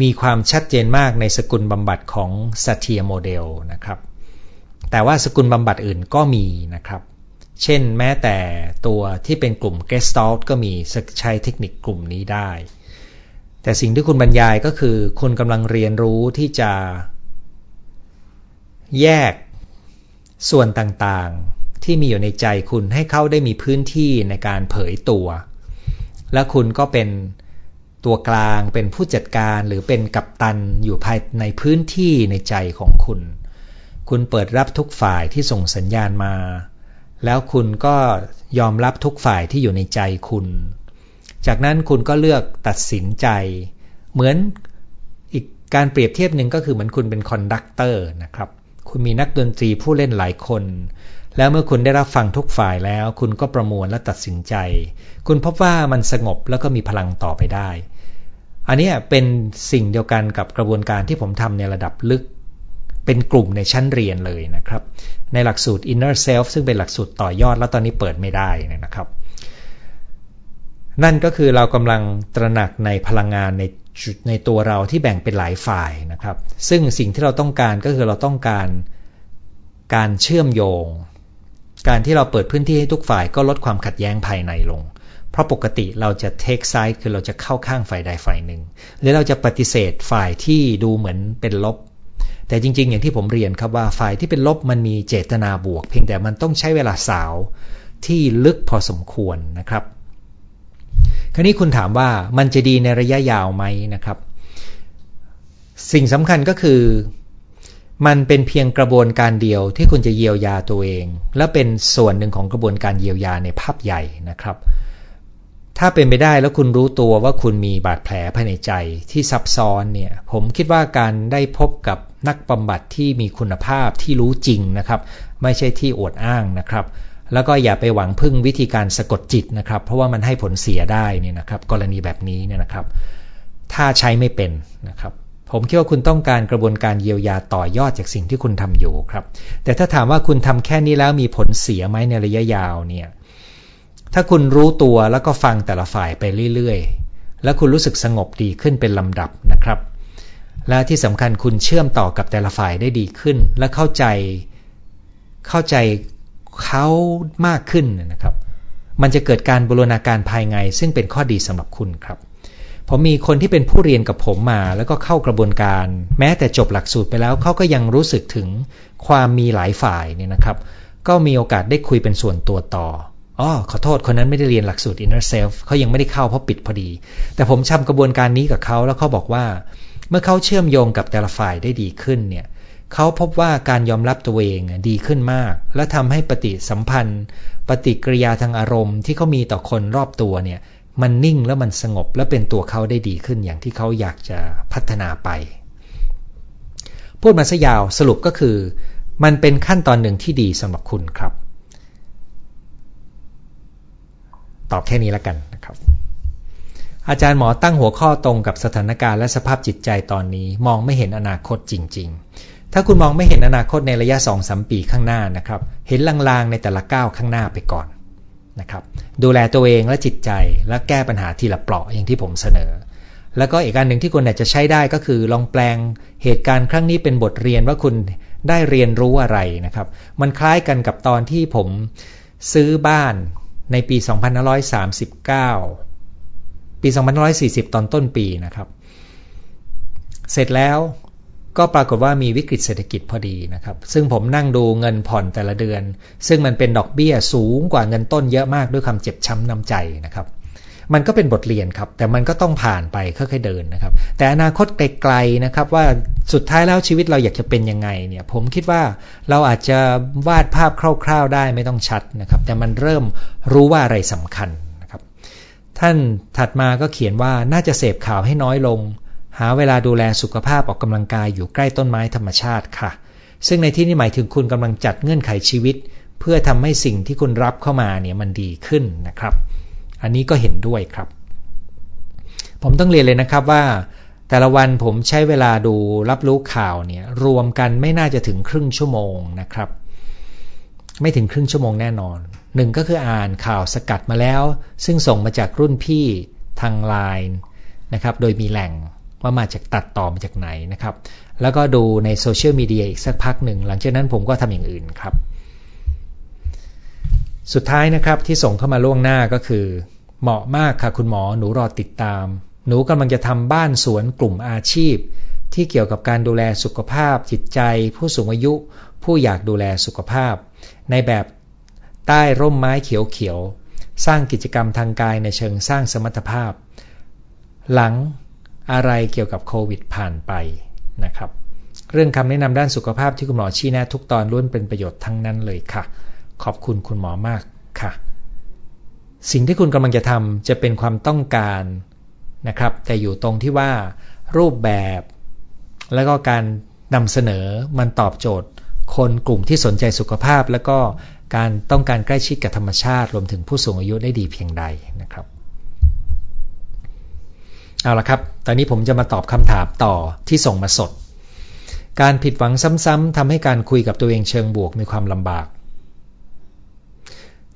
[0.00, 2.30] มีความชัดเจนมากในสกุลบำบัดของ
[2.64, 3.98] สเทียโมเดลนะครับ
[4.90, 7.02] แต่ว่าสกุลบำบัดอื่นก็มีนะครับ
[7.62, 8.36] เช่นแม้แต่
[8.86, 10.72] ตัวที่เป็นกลุ่ม g e s t a l t ก็มี
[11.18, 12.50] ใช้เทคนิคกลุ่มนี้ได้
[13.62, 16.72] แต่สิ่งที่คุณบรรยายก็คือ คุณกำลังเรียนรู้ที่จะ
[19.00, 19.32] แยก
[20.50, 25.26] ส่วนต่างๆ ที่มีอยู่ในใจคุณให้เขาได้มีพื้นที่ในการเผยตัว
[26.32, 27.08] และคุณก็เป็น
[28.04, 33.20] ตัวกลางเป็นผู้จัดการหรือเป็นกัปตันอยู่ภายในพื้นที่ในใจของคุณ
[34.08, 36.34] คุณเปิดรับทุกฝ่ายที่ส่งสัญญาณมา
[37.24, 37.96] แล้วคุณก็
[38.58, 40.46] ยอมรับทุกฝ่ายที่อยู่ในใจคุณ
[41.46, 43.28] จากนั้นคุณก็เลือกตัดสินใจ
[44.14, 44.36] เหมือน
[45.32, 48.50] อีกการเปรียบเทียบหนึ่งก็คือเหมือนคุณเป็น conductor นะครับ
[48.88, 50.64] คุณมีนักดนตรีผู้เล่นหลายคน
[51.36, 54.54] แล้วเมื่อคุณได้รับฟังทุกฝ่ายแล้ว คุณก็ประมวลและตัดสินใจ
[55.26, 57.70] คุณพบว่ามันสงบแล้วก็มีพลังต่อไปได้
[58.68, 59.24] อันนี้เป็น
[59.72, 62.22] สิ่งเดียวกันกับกระบวนการที่ผมทำในระดับลึก
[63.06, 64.82] เป็นกลุ่มในชั้นเรียนเลยนะครับ
[65.32, 68.50] ในหลักสูตร inner self ซึ่งเป็นหลักสูตรต่อยอดแล้วตอนนี้เปิดไม่ได้
[68.84, 69.06] นะครับ
[71.02, 72.02] นั่นก็คือเรากำลัง
[72.36, 73.64] ตระหนักในพลังงานใน
[74.28, 76.36] ในตัวเราที่แบ่งเป็นหลายฝ่ายนะครับ
[76.68, 78.68] ซึ่งสิ่งที่เราต้องการก็คือเราต้องการ
[79.94, 80.86] การเชื่อมโยง
[81.88, 84.82] การที่เราเปิดพื้นที่ให้ทุกฝ่ายก็ลดความขัดแย้งภายในลง
[85.32, 88.60] เพราะปกติเราจะเทคไซด์คือเราจะเข้าข้างฝ่ายใดฝ่ายหนึ่ง
[89.00, 91.76] หรือเราจะปฏิเสธฝ่ายที่ดูเหมือนเป็นลบ
[92.48, 97.32] แต่จริง ๆ อย่างที่ผมเรียนครับว่าฝ่ายที่เป็นลบมันมีเจตนาบวก เพียงแต่มันต้องใช้เวลาสาว
[98.06, 99.84] ที่ลึกพอสมควรนะครับ
[101.34, 103.64] คราวนี้คุณถามว่ามันจะดีในระยะยาวไหม
[103.94, 104.18] นะครับ
[105.92, 106.80] สิ่งสำคัญก็คือ
[108.06, 114.56] มันเป็นเพียงกระบวนการเดียวที่คุณจะเยียวยาตัวเอง และเป็นส่วนหนึ่งของกระบวนการเยียวยาในภาพใหญ่นะครับ
[115.78, 118.72] ถ้าเป็นไปได้แล้วคุณรู้ตัวว่าคุณมีบาดแผลภายในใจ
[119.10, 125.00] ที่ซับซ้อนเนี่ย ผมคิดว่าการได้พบกับนักบำบัดที่มีคุณภาพที่รู้จริงนะครับ
[125.42, 126.84] ไม่ใช่ที่อวดอ้างนะครับ
[127.32, 132.86] แล้วก็อย่าไปหวังพึ่งวิธีการสะกดจิตนะครับ เพราะว่ามันให้ผลเสียได้เนี่ยนะครับ กรณีแบบนี้เนี่ยนะครับ
[133.74, 134.50] ถ้าใช้ไม่เป็น
[134.88, 135.12] นะครับ
[135.50, 139.24] ผมคิดว่าคุณต้องการกระบวนการเยียวยาต่อยอดจากสิ่งที่คุณทำอยู่ครับ
[139.64, 143.08] แต่ถ้าถามว่าคุณทำแค่นี้แล้วมีผลเสียไหมในระยะยาวเนี่ย
[144.14, 149.78] ถ้าคุณรู้ตัวแล้วก็ฟังแต่ละฝ่ายไปเรื่อยๆ แล้วคุณรู้สึกสงบดีขึ้นเป็นลำดับนะครับ
[150.68, 154.04] และที่สำคัญคุณเชื่อมต่อกับแต่ละฝ่ายได้ดีขึ้น และเข้าใจ
[155.48, 155.76] เข้าใจ
[156.64, 156.86] เขา
[157.46, 158.34] มากขึ้นนะครับ
[159.02, 162.18] มันจะเกิดการบูรณาการภายในซึ่งเป็นข้อดีสำหรับคุณครับ
[162.88, 165.86] ผมมีคนที่เป็นผู้เรียนกับผมมา แล้วก็เข้ากระบวนการ
[166.18, 168.48] แม้แต่จบหลักสูตรไปแล้วเขาก็ยังรู้สึกถึง
[169.06, 170.56] ความมีหลายฝ่ายเนี่ยนะครับ
[171.08, 172.88] ก็มีโอกาสได้คุยเป็นส่วนตัวต่อ
[173.42, 176.90] อ๋อขอโทษคนนั้นไม่ได้เรียนหลักสูตร inner self เขายังไม่ได้เข้าเพราะปิดพอดี
[177.34, 179.44] แต่ผมชำกระบวนการนี้กับเขาแล้วเขาบอกว่า
[180.08, 182.46] เมื่อเขาเชื่อมโยงกับแต่ละฝ่ายได้ดีขึ้นเนี่ย
[182.94, 187.22] เขาพบว่าการยอมรับตัวเองดีขึ้นมาก และทำให้ปฏิสัมพันธ์
[187.68, 190.60] ปฏิกิริยาทางอารมณ์ ที่เขามีต่อคนรอบตัวเนี่ย
[191.02, 194.38] มันนิ่งแล้วมันสงบและเป็นตัวเขาได้ดีขึ้นอย่างที่เขาอยากจะ
[194.72, 195.28] พัฒนาไป
[197.22, 198.56] พูดมาซะยาวสรุปก็คือ
[199.24, 201.32] มันเป็นขั้นตอนหนึ่งที่ดีสำหรับคุณครับ
[204.72, 205.76] ตอบแค่นี้แล้วกันนะครับ
[207.08, 212.08] อาจารย์หมอตั้งหัวข้อตรงกับสถานการณ์และสภาพจิตใจตอนนี้ มองไม่เห็นอนาคตจริง
[212.40, 217.86] ๆ ถ้าคุณมองไม่เห็นอนาคตในระยะ2อสปีข้างหน้านะครับ เห็นลางๆในแต่ละก้าวข้างหน้าไปก่อน
[218.60, 218.82] นะครับ
[219.22, 220.30] ดูแลตัวเองและจิตใจ
[220.68, 222.72] และแก้ปัญหาทีละเปราะอย่างที่ผมเสนอ
[223.38, 225.76] แล้วก็อีกการหนึ่งที่คุณอาจจะใช้ได้ก็คือลองแปลง
[226.24, 227.94] เหตุการณ์ครั้งนี้เป็นบทเรียนว่าคุณ
[228.48, 229.86] ได้เรียนรู้อะไรนะครับ
[230.20, 231.68] มันคล้ายกันกับตอนที่ผม
[232.52, 233.14] ซื้อบ้าน
[233.72, 233.96] ในปี
[234.84, 236.88] 2539 ปี
[237.32, 238.68] 2540 ตอนต้นปีนะครับ
[240.32, 240.78] เสร็จแล้ว
[241.58, 245.82] ก็ปรากฏว่ามีวิกฤตเศรษฐกิจพอดีนะครับ ซึ่งผมนั่งดูเงินผ่อนแต่ละเดือน
[246.28, 249.74] ซึ่งมันเป็นดอกเบี้ยสูงกว่าเงินต้นเยอะมากด้วยความเจ็บช้ำน้ำใจ
[250.06, 250.26] นะครับ
[250.94, 255.84] มันก็เป็นบทเรียนครับ แต่มันก็ต้องผ่านไปค่อยๆเดินนะครับ แต่อนาคตไกลๆนะครับ ว่า
[256.32, 258.82] สุดท้ายแล้วชีวิตเราอยากจะเป็นยังไงเนี่ย ผมคิดว่า
[259.30, 259.78] เราอาจจะ
[260.28, 260.70] วาดภาพ
[261.04, 263.04] คร่าวๆได้ไม่ต้องชัดนะครับ แต่มันเริ่ม
[263.52, 264.48] รู้ว่าอะไรสำคัญ
[264.82, 265.00] นะครับ
[265.78, 265.96] ท่าน
[266.38, 268.80] ถัดมาก็เขียนว่าน่าจะเสพข่าวให้น้อยลง
[269.38, 272.90] หาเวลาดูแลสุขภาพออกกำลังกายอยู่ใกล้ต้นไม้ธรรมชาติค่ะ
[273.48, 275.76] ซึ่งในที่นี้หมายถึงคุณกำลังจัดเงื่อนไขชีวิต
[276.20, 279.34] เพื่อทำให้สิ่งที่คุณรับเข้ามาเนี่ยมันดีขึ้นนะครับ
[280.02, 281.08] อันนี้ก็เห็นด้วยครับ
[282.62, 283.64] ผมต้องเรียนเลยนะครับว่า
[284.28, 285.74] แต่ละวันผมใช้เวลาดู
[286.10, 289.68] รับรู้ข่าวเนี่ยรวมกันไม่น่าจะถึงครึ่งชั่วโมงนะครับ
[291.00, 292.18] ไม่ถึงครึ่งชั่วโมงแน่นอน
[292.56, 294.42] หนึ่งก็คืออ่านข่าวสกัดมาแล้ว
[294.84, 296.06] ซึ่งส่งมาจากรุ่นพี่
[296.60, 297.38] ทางไลน์
[297.94, 298.72] นะครับโดยมีแหล่ง
[299.22, 300.94] ว่ามาจากตัดต่อมาจากไหนนะครับ
[301.42, 305.14] แล้วก็ดูในโซเชียลมีเดียอีกสักพักหนึ่ง หลังจากนั้นผมก็ทำอย่างอื่นครับ
[307.52, 309.66] สุดท้ายนะครับที่ส่งเข้ามาล่วงหน้าก็คือ
[310.22, 312.26] เหมาะมากค่ะคุณหมอหนูรอติดตาม
[312.68, 314.96] หนูกำลังจะทำบ้านสวนกลุ่มอาชีพ
[315.54, 317.60] ที่เกี่ยวกับการดูแลสุขภาพ จิตใจ
[317.96, 318.52] ผู้สูงอายุ
[319.02, 320.34] ผู้อยากดูแลสุขภาพ
[320.90, 321.26] ในแบบ
[322.08, 326.52] ใต้ร่มไม้เขียวๆสร้างกิจกรรมทางกายในเชิงสร้างสมรรถภาพ
[327.72, 327.94] หลัง
[328.72, 330.32] อะไรเกี่ยวกับโควิดผ่านไป
[331.04, 331.30] นะครับ
[331.92, 335.82] เรื่องคำแนะนำด้านสุขภาพที่คุณหมอชี้แนะทุกตอนล้วนเป็นประโยชน์ทั้งนั้นเลยค่ะ
[336.44, 337.42] ขอบคุณคุณหมอมาก
[337.80, 337.92] ค่ะ
[339.32, 341.62] สิ่งที่คุณกำลังจะทำจะเป็นความต้องการ
[342.48, 343.70] นะครับ แต่อยู่ตรงที่ว่า
[344.36, 345.00] รูปแบบ
[345.94, 346.44] แล้วก็การ
[346.94, 347.46] นำเสนอ
[347.78, 348.48] มันตอบโจทย์
[348.96, 350.78] คนกลุ่มที่สนใจสุขภาพ แล้วก็
[351.36, 354.64] การต้องการใกล้ชิดกับธรรมชาติ รวมถึงผู้สูงอายุได้ดีเพียงใด
[355.02, 355.26] นะครับ
[357.82, 359.94] เอาละครับ ตอนนี้ผมจะมาตอบคำถามต่อ
[360.28, 360.90] ที่ส่งมาสด
[362.00, 362.52] การผิดหวัง
[362.84, 365.46] ซ้ำๆทำให้การคุยกับตัวเองเชิงบวกมีความลำบาก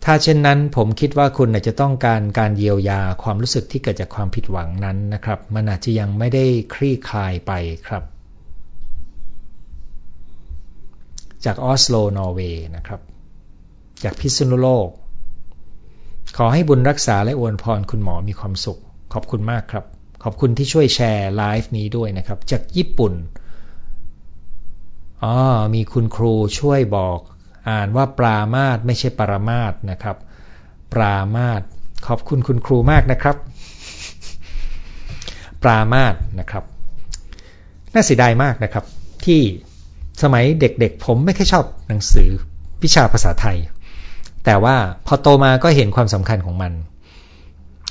[0.09, 7.53] ถ้าเช่นนั้นผมคิดว่าคุณอาจจะต้องการการเยียวยาความรู้สึกที่เกิดจากความผิดหวังนั้นนะครับ มันอาจจะยังไม่ได้คลี่คลายไป
[7.87, 8.03] ครับ
[11.45, 13.01] จากออสโลนอร์เวย์นะครับ
[14.03, 14.89] จากพิษณุโลก
[16.37, 18.81] ขอให้บุญรักษาและอวยพรคุณหมอมีความสุข
[19.13, 19.85] ขอบคุณมากครับ
[20.23, 23.15] ขอบคุณที่ช่วยแชร์ไลฟ์นี้ด้วยนะครับ จากญี่ปุ่น
[25.23, 25.35] อ๋อ
[25.75, 27.21] มีคุณครูช่วยบอก
[27.71, 30.17] อ่านว่าปรามาตไม่ใช่ปรมาตนะครับ
[30.93, 31.61] ปรามาต
[32.07, 33.37] ขอบคุณคุณครูมากนะครับ
[35.63, 36.65] ปรามาตนะครับ
[37.95, 38.85] น่าเสียดายมากนะครับ
[39.25, 39.41] ที่
[40.23, 42.29] สมัยเด็กๆ ผมไม่ค่อยชอบหนังสือ
[42.83, 43.57] วิชาภาษาไทย
[44.45, 44.77] แต่ว่า
[45.07, 46.73] พอโตมาก็เห็นความสำคัญของมัน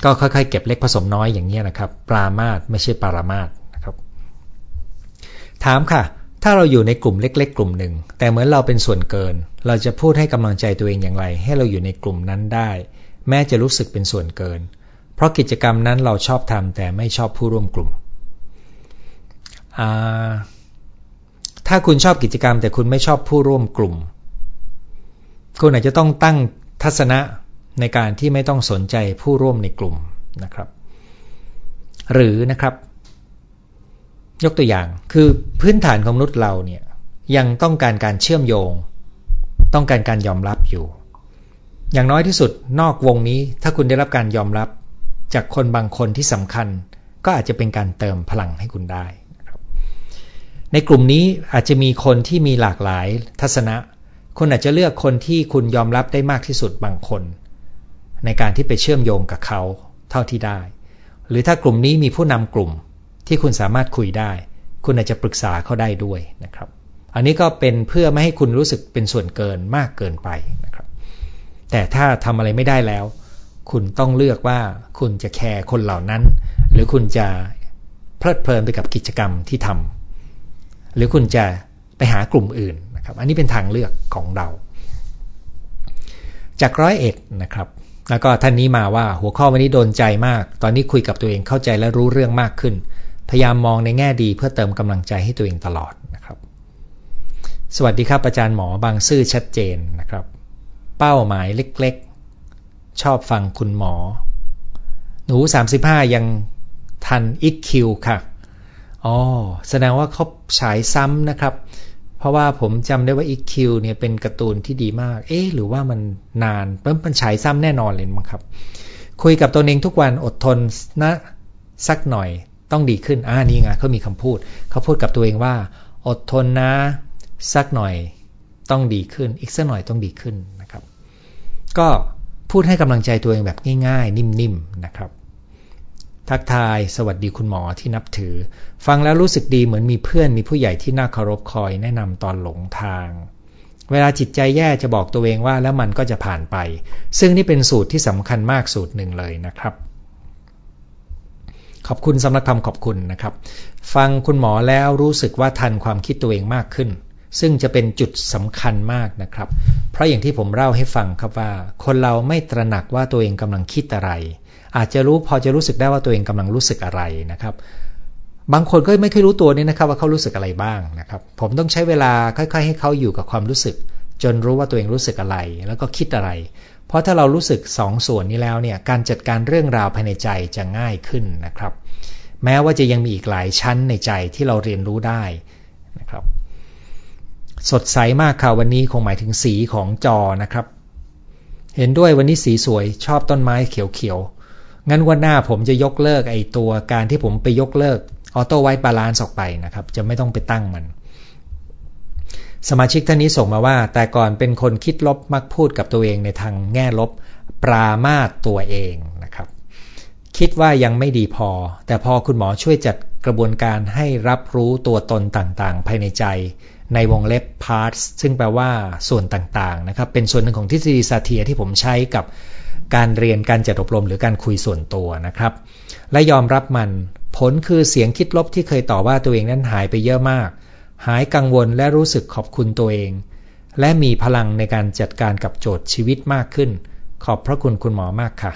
[0.04, 3.94] ก็ค่อยๆ เก็บเล็กผสมน้อยอย่างนี้นะครับ ปรามาตไม่ใช่ปรามาตนะครับ
[5.64, 6.02] ถามค่ะ
[6.48, 9.34] ถ้าเราอยู่ในกลุ่มเล็ก ๆ กลุ่มหนึ่ง แต่เหมือนเราเป็นส่วนเกิน
[9.66, 12.70] เราจะพูดให้กำลังใจตัวเองอย่างไร ให้เราอยู่ในกลุ่มนั้นได้
[13.28, 14.60] แม้จะรู้สึกเป็นส่วนเกิน
[15.14, 17.90] เพราะกิจกรรมนั้นเราชอบทำแต่ไม่ชอบผู้ร่วมกลุ่ม
[21.68, 23.94] ถ้าคุณชอบกิจกรรม แต่คุณไม่ชอบผู้ร่วมกลุ่ม
[25.60, 26.36] คุณอาจจะต้องตั้ง
[26.82, 27.18] ทัศนะ
[27.80, 29.94] ในการที่ไม่ต้องสนใจผู้ร่วมในกลุ่ม
[30.44, 30.68] นะครับ
[32.12, 32.74] หรือนะครับ
[34.44, 35.28] ยกตัวอย่าง คือ
[35.60, 36.82] พื้นฐานของมนุษย์เราเนี่ย
[37.36, 38.72] ยังต้องการการเชื่อมโยง
[39.74, 40.84] ต้องการการยอมรับอยู่
[41.92, 44.68] อย่างน้อยที่สุดนอกวงนี้ถ้าคุณได้รับการยอมรับ
[45.34, 46.68] จากคนบางคนที่สำคัญ
[47.24, 49.06] ก็อาจจะเป็นการเติมพลังให้คุณได้
[50.72, 53.06] ในกลุ่มนี้อาจจะมีคนที่มีหลากหลาย
[53.40, 53.76] ทัศนะ
[54.38, 57.22] คุณอาจจะเลือกคนที่คุณยอมรับได้มากที่สุดบางคน
[58.24, 59.60] ในการที่ไปเชื่อมโยงกับเขา
[60.10, 60.60] เท่าที่ได้
[61.28, 62.70] หรือถ้ากลุ่มนี้มีผู้นำกลุ่ม
[63.26, 64.32] ที่คุณสามารถคุยได้
[64.84, 66.68] คุณอาจจะปรึกษาเขาได้ด้วยนะครับ
[67.14, 70.28] อันนี้ก็เป็นเพื่อไม่ให้คุณรู้สึกเป็นส่วนเกินมากเกินไป
[70.64, 70.86] นะครับ
[71.70, 73.04] แต่ถ้าทำอะไรไม่ได้แล้ว
[73.70, 74.58] คุณต้องเลือกว่า
[74.98, 76.22] คุณจะแคร์คนเหล่านั้น
[76.72, 77.26] หรือคุณจะ
[78.18, 81.44] เพลิดเพลินไปกับกิจกรรมที่ทำหรือคุณจะ
[81.96, 84.48] ไปหากลุ่มอื่นนะครับ อันนี้เป็นทางเลือกของเรา
[86.60, 87.68] จากร้อยเอ็ดนะครับ
[88.10, 92.74] แล้วก็ท่านนี้มาว่าหัวข้อวันนี้โดนใจมาก ตอนนี้คุยกับตัวเองเข้าใจและรู้เรื่องมากขึ้น
[93.30, 96.36] พยายามมองในแง่ดีเพื่อเติมกำลังใจให้ตัวเองตลอดนะครับ
[97.76, 100.24] สวัสดีครับอาจารย์หมอบางซื่อชัดเจนนะครับ
[100.98, 103.94] เป้าหมายเล็กๆ ชอบฟังคุณหมอ
[105.26, 105.38] หนู
[105.76, 106.24] 35 ยัง
[107.06, 108.18] ทันอีกคิวค่ะ
[109.04, 109.16] อ๋อ
[109.68, 110.24] แสดงว่าเขา
[110.58, 111.54] ฉายซ้ำนะครับ
[112.18, 116.00] เพราะว่าผมจำได้ว่า EQ เนี่ยเป็นการ์ตูนที่ดีมาก เอ๊หรือว่ามัน
[116.44, 116.66] นาน
[117.04, 118.42] มันฉายซ้ำแน่นอนเลยมั้งครับ
[119.22, 120.58] คุยกับตัวเองทุกวันอดทน
[121.02, 121.12] นะ
[121.88, 122.28] สักหน่อย
[122.72, 124.38] ต้องดีขึ้นอ่านี่ไงเขามีคำพูด
[124.70, 125.54] เขาพูดกับตัวเองว่า
[126.06, 126.72] อดทนนะ
[127.54, 127.94] สักหน่อย
[128.70, 130.82] ต้องดีขึ้น อีกสักหน่อยต้องดีขึ้นนะครับ
[131.78, 131.88] ก็
[132.50, 135.10] พูดให้กำลังใจตัวเองแบบง่ายๆ นิ่มๆนะครับ
[136.30, 138.34] ทักทายสวัสดีคุณหมอที่นับถือ
[138.86, 143.08] ฟังแล้วรู้สึกดีเหมือนมีเพื่อนมีผู้ใหญ่ที่น่าเคารพคอยแนะนำตอนหลงทาง
[143.92, 146.56] เวลาจิตใจแย่จะบอกตัวเองว่าแล้วมันก็จะผ่านไป
[147.18, 149.74] ซึ่งนี่เป็นสูตรที่สำคัญมากสูตรหนึ่งเลยนะครับ
[151.88, 153.32] ขอบคุณสำหรับคำขอบคุณนะครับ
[153.94, 156.88] ฟังคุณหมอแล้วรู้สึกว่าทันความคิดตัวเองมากขึ้น
[157.40, 159.48] ซึ่งจะเป็นจุดสำคัญมากนะครับ
[159.92, 161.50] เพราะอย่างที่ผมเล่าให้ฟังครับว่า
[161.84, 164.10] คนเราไม่ตระหนักว่าตัวเองกำลังคิดอะไร
[164.76, 167.54] อาจจะรู้พอจะรู้สึกได้ว่าตัวเองกำลังรู้สึกอะไรนะครับ
[168.52, 173.76] บางคนก็ไม่เคยรู้ตัวนี่นะครับว่าเขารู้สึกอะไรบ้างนะครับ ผมต้องใช้เวลาค่อย ๆ ให้เขาอยู่กับความรู้สึก
[174.22, 176.30] จนรู้ว่าตัวเองรู้สึกอะไร แล้วก็คิดอะไร
[176.88, 181.72] เพราะถ้าเรารู้สึก2สส่วนนี้แล้วเนี่ยการจัดการเรื่องราวภายในใจจะง่ายขึ้นนะครับ
[182.44, 185.22] แม้ว่าจะยังมีอีกหลายชั้นในใจที่เราเรียนรู้ได้
[185.98, 186.24] นะครับ
[187.70, 190.66] สดใสมากค่ะวันนี้คงหมายถึงสีของจอนะครับ
[191.76, 197.98] เห็นด้วยวันนี้สีสวยชอบต้นไม้เขียวๆงั้นวันหน้าผมจะยกเลิกไอตัวการที่ผมไปยกเลิก
[198.36, 200.84] auto white balance ออกไปนะครับ จะไม่ต้องไปตั้งมัน
[202.68, 207.10] สมาชิกท่านนี้ส่งมาว่า แต่ก่อนเป็นคนคิดลบมักพูดกับตัวเองในทางแง่ลบ
[207.64, 209.48] ปรามาตตัวเองนะครับ
[210.38, 211.50] คิดว่ายังไม่ดีพอ
[211.86, 216.24] แต่พอคุณหมอช่วยจัดกระบวนการให้รับรู้ตัวตนต่างๆ ภายในใจ
[216.94, 218.70] ในวงเล็บ parts ซึ่งแปลว่า
[219.08, 222.24] ส่วนต่างๆนะครับ เป็นส่วนหนึ่งของทฤษฎีซาเทียที่ผมใช้กับ
[222.94, 225.52] การเรียนการจัดอบรมหรือการคุยส่วนตัวนะครับ
[226.12, 226.90] และยอมรับมัน
[227.36, 230.48] ผลคือเสียงคิดลบที่เคยต่อว่าตัวเองนั้นหายไปเยอะมาก
[231.06, 233.12] หายกังวลและรู้สึกขอบคุณตัวเอง
[233.80, 236.70] และมีพลังในการจัดการกับโจทย์ชีวิตมากขึ้น
[237.24, 238.52] ขอบพระคุณคุณหมอมากค่ะ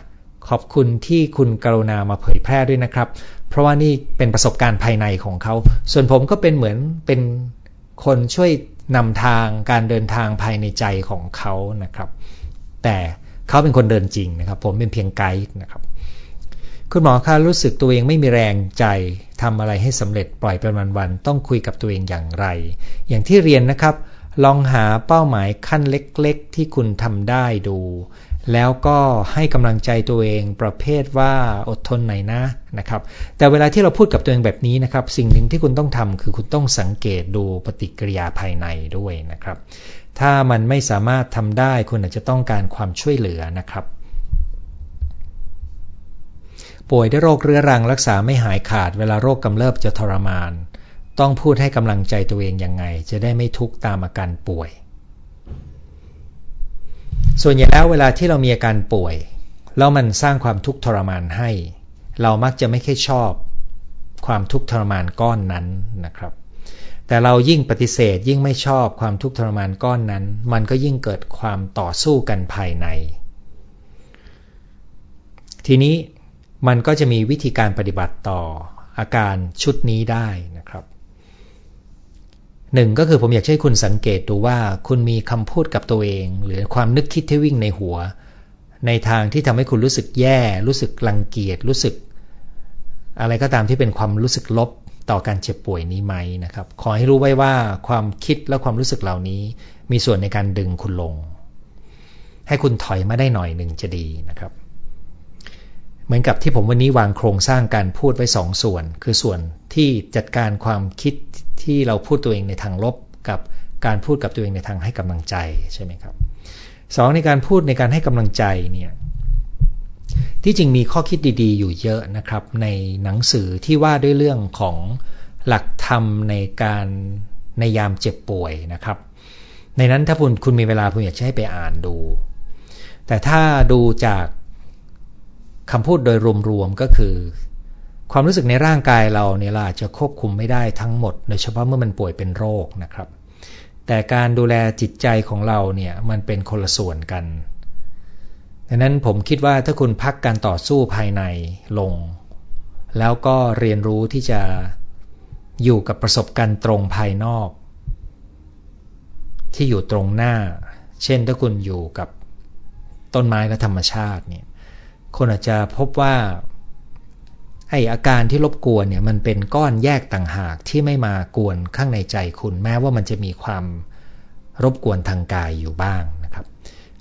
[0.49, 3.09] ขอบคุณที่คุณกรุณามาเผยแพร่ด้วยนะครับ
[3.49, 5.55] เพราะว่านี่เป็นประสบการณ์ภายในของเขา
[5.93, 6.77] ส่วนผมก็เป็นเหมือน
[7.07, 7.21] เป็น
[8.05, 8.51] คนช่วย
[8.97, 12.09] นำทางการเดินทางภายในใจของเขานะครับ
[12.85, 12.97] แต่
[13.49, 15.83] เขาเป็นคนเดินจริงนะครับ ผมเป็นเพียงไกด์นะครับ
[16.95, 18.85] คุณหมอคะรู้สึกตัวเองไม่มีแรงใจ
[19.43, 22.47] ทำอะไรให้สำเร็จปล่อยเป็นวันๆต้องคุยกับตัวเองอย่างไร
[23.09, 23.95] อย่างที่เรียนนะครับ
[24.45, 27.79] ลองหาเป้าหมายขั้นเล็กๆ ที่คุณทำได้ดู
[28.53, 28.99] แล้วก็
[29.33, 31.35] ให้กำลังใจตัวเองประเภทว่า
[31.69, 32.43] อดทนหน่อยนะ
[32.79, 33.01] นะครับ
[33.39, 38.67] แต่เวลาที่เราพูดกับตัวเองแบบนี้นะครับ สิ่งหนึ่งที่คุณต้องทำคือคุณต้องสังเกตดูปฏิกิริยาภายใน
[38.99, 39.57] ด้วยนะครับ
[40.19, 43.85] ถ้ามันไม่สามารถทำได้คุณอาจจะต้องการความช่วยเหลือนะครับ
[46.91, 50.53] ป่วยด้วยโรคเรื้อรังรักษาไม่หายขาดเวลาโรคกำเริบจะทรมาน
[51.21, 54.71] ต้องพูดให้กำลังใจตัวเองยังไง จะได้ไม่ทุกข์ตามอาการป่วย
[57.43, 59.15] ส่วนใหญ่แล้วเวลาที่เรามีอาการป่วย
[59.79, 61.51] แล้วมันสร้างความทุกข์ทรมานให้
[62.23, 63.33] เรามักจะไม่ค่อยชอบ
[64.27, 65.67] ความทุกข์ทรมานก้อนนั้น
[66.05, 66.33] นะครับ
[67.07, 72.87] แต่เรายิ่งปฏิเสธยิ่งไม่ชอบความทุกข์ทรมานก้อนนั้น มันก็ยิ่งเกิดความต่อสู้กันภายใน
[75.67, 75.95] ทีนี้
[76.67, 78.41] มันก็จะมีวิธีการปฏิบัติต่อ
[78.99, 80.85] อาการชุดนี้ได้นะครับ
[82.75, 87.97] หนึ่งก็คือผมอยากให้คุณสังเกตดูว่าคุณมีคำพูดกับตัวเอง หรือความนึกคิดที่วิ่งในหัว
[88.87, 91.95] ในทางที่ทำให้คุณรู้สึกแย่ รู้สึกรังเกียจรู้สึก
[93.21, 94.71] อะไรก็ตามที่เป็นความรู้สึกลบ
[95.11, 97.55] ต่อการเจ็บป่วยนี้ไหมนะครับ ขอให้รู้ไว้ว่า
[97.89, 99.43] ความคิดและความรู้สึกเหล่านี้
[99.93, 101.15] มีส่วนในการดึงคุณลง
[102.49, 104.53] ให้คุณถอยมาได้หน่อยหนึ่งจะดีนะครับ
[106.11, 109.39] เหมือนกับที่ผมวันนี้วางโครงสร้างการพูดไว้สองส่วน คือส่วน
[109.75, 111.15] ที่จัดการความคิด
[111.63, 112.97] ที่เราพูดตัวเองในทางลบ
[113.29, 113.41] กับ
[113.87, 115.37] การพูดกับตัวเองในทางให้กำลังใจ
[115.75, 116.15] ใช่ไหมครับ
[116.97, 118.91] สองในการพูดในการให้กำลังใจเนี่ย
[120.45, 122.67] ที่จริงมีข้อคิดดีๆ อยู่เยอะนะครับใน
[123.05, 124.77] หนังสือที่ว่าด้วยเรื่องของ
[125.47, 126.87] หลักธรรมในการ
[127.59, 128.99] ในยามเจ็บป่วยนะครับ
[129.79, 131.97] ในนั้นถ้าคุณคุณมีเวลาผมอยากจะให้ไปอ่านดู
[133.07, 133.41] แต่ถ้า
[133.73, 134.27] ดูจาก
[135.71, 137.15] คำพูดโดยรวมๆก็คือ
[138.13, 143.09] ความรู้สึกในร่างกายเราเนี่ยเราอาจจะควบคุมไม่ได้ทั้งหมดโดยเฉพาะเมื่อมันป่วยเป็นโรคนะครับ
[143.87, 147.25] แต่การดูแลจิตใจของเราเนี่ยมันเป็นคนละส่วนกัน
[148.69, 151.23] ดังนั้นผมคิดว่าถ้าคุณพักการต่อสู้ภายใน
[151.79, 151.93] ลง
[152.99, 154.41] แล้วก็เรียนรู้ที่จะ
[155.65, 157.49] อยู่กับประสบการณ์ตรงภายนอก
[159.55, 160.35] ที่อยู่ตรงหน้า
[161.05, 162.09] เช่นถ้าคุณอยู่กับ
[163.15, 164.45] ต้นไม้และธรรมชาติเนี่ย
[165.17, 166.15] คนอาจจะพบว่า
[167.71, 173.65] ไออาการที่รบกวนเนี่ยมันเป็นก้อนแยกต่างหากที่ไม่มากวนข้างในใจคุณ แม้ว่ามันจะมีความ
[174.63, 176.47] รบกวนทางกายอยู่บ้างนะครับ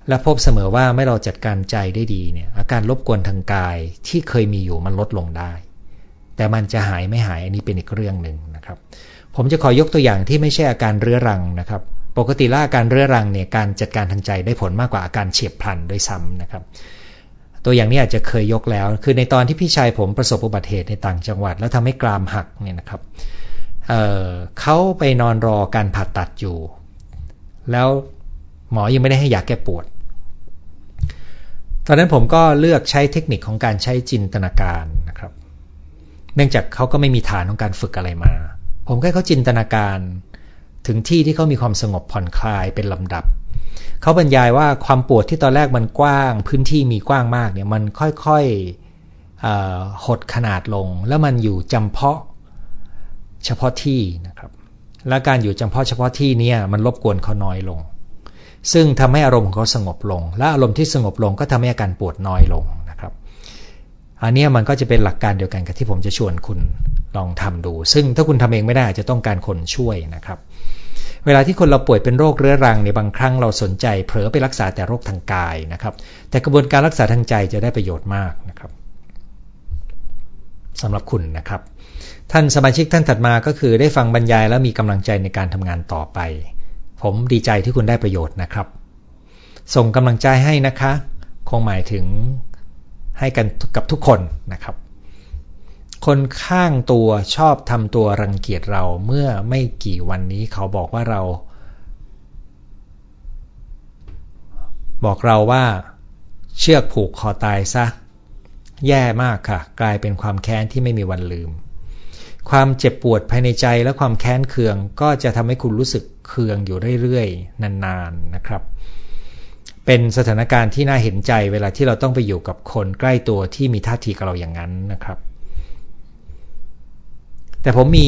[0.08, 5.52] และพบเสมอว่าไม่เราจัดการใจได้ดีเนี่ยอาการรบกวนทางกายที่เคยมีอยู่มันลดลงได้
[6.36, 8.78] แต่มันจะหายไม่หายอันนี้เป็นอีกเรื่องหนึ่งนะครับ
[9.36, 11.82] ผมจะขอยกตัวอย่างที่ไม่ใช่อาการเรื้อรังนะครับ
[12.18, 16.64] ปกติล้วอาการเรื้อรังเนี่ยการจัดการทางใจได้ผลมากกว่าอาการเฉียบพลันด้วยซ้ำนะครับ
[17.72, 23.02] ตัวอย่างนี้อาจจะเคยยกแล้ว คือในตอนที่พี่ชายผมประสบอุบัติเหตุในต่างจังหวัด แล้วทำให้กรามหักเนี่ยนะครับ
[23.88, 26.58] เเขาไปนอนรอการผ่าตัดอยู่
[27.72, 27.88] แล้ว
[28.72, 29.86] หมอยังไม่ได้ให้ยาแก้ปวด
[31.88, 35.32] ตอนนั้นผมก็เลือกใช้เทคนิคของการใช้จินตนาการนะครับ
[36.36, 38.34] เนื่องจากเขาก็ไม่มีฐานของการฝึกอะไรมา
[38.88, 39.98] ผมแค่เขาจินตนาการ
[40.88, 43.26] ถึงที่ที่เขามีความสงบผ่อนคลายเป็นลำดับ
[44.02, 52.20] เขาบรรยายว่าความปวดที่ตอนแรกมันกว้าง พื้นที่มีกว้างมากเนี่ยมันค่อยๆหดขนาดลง แล้วมันอยู่จำเพาะ
[53.46, 54.52] เฉพาะที่นะครับ
[55.10, 57.80] และการอยู่จำเพาะเฉพาะที่เนี่ยมันรบกวนเขาน้อยลง
[58.74, 63.14] ซึ่งทำให้อารมณ์ของเขาสงบลง และอารมณ์ที่สงบลงก็ทำให้อาการปวดน้อยลงนะครับ
[64.24, 66.60] อันนี้มันก็จะเป็นหลักการเดียวกันกับที่ผมจะชวนคุณ
[67.18, 70.40] ลองทำดู ซึ่งถ้าคุณทำเองไม่ได้จะต้องการคนช่วยนะครับ
[71.30, 75.94] วลาที่คนเราป่วยเป็นโรคเรื้อรังในบางครั้งเราสนใจเผลอไปรักษาแต่โรคทางกายนะครับ
[76.30, 78.72] แต่กระบวนการรักษาทางใจจะได้ประโยชน์มากนะครับ
[80.82, 81.62] สำหรับคุณนะครับ
[82.32, 86.20] ท่านสมาชิกท่านถัดมาก็คือได้ฟังบรรยายแล้วมีกำลังใจในการทำงานต่อไป
[87.02, 88.68] ผมดีใจที่คุณได้ประโยชน์นะครับ
[89.76, 90.92] ส่งกำลังใจให้นะคะ
[91.50, 92.06] คงหมายถึง
[93.20, 94.20] ให้กันกับทุกคน
[94.54, 94.76] นะครับ
[96.06, 101.22] คนข้างตัวชอบทำตัวรังเกียจเราเมื่อไม่กี่วันนี้เขาบอกว่าเรา
[105.06, 105.64] บอกเราว่า
[106.60, 107.86] เชือกผูกคอตายซะ
[108.88, 111.50] แย่มากค่ะ กลายเป็นความแค้นที่ไม่มีวันลืม
[112.50, 118.62] ความเจ็บปวดภายในใจและความแค้นเคือง ก็จะทำให้คุณรู้สึกเคืองอยู่เรื่อยๆ นานๆนะครับ
[119.86, 125.18] เป็นสถานการณ์ที่น่าเห็นใจเวลาที่เราต้องไปอยู่กับคนใกล้ตัวที่มีท่าทีกับเราอย่างนั้นนะครับ
[127.62, 128.08] แต่ผมมี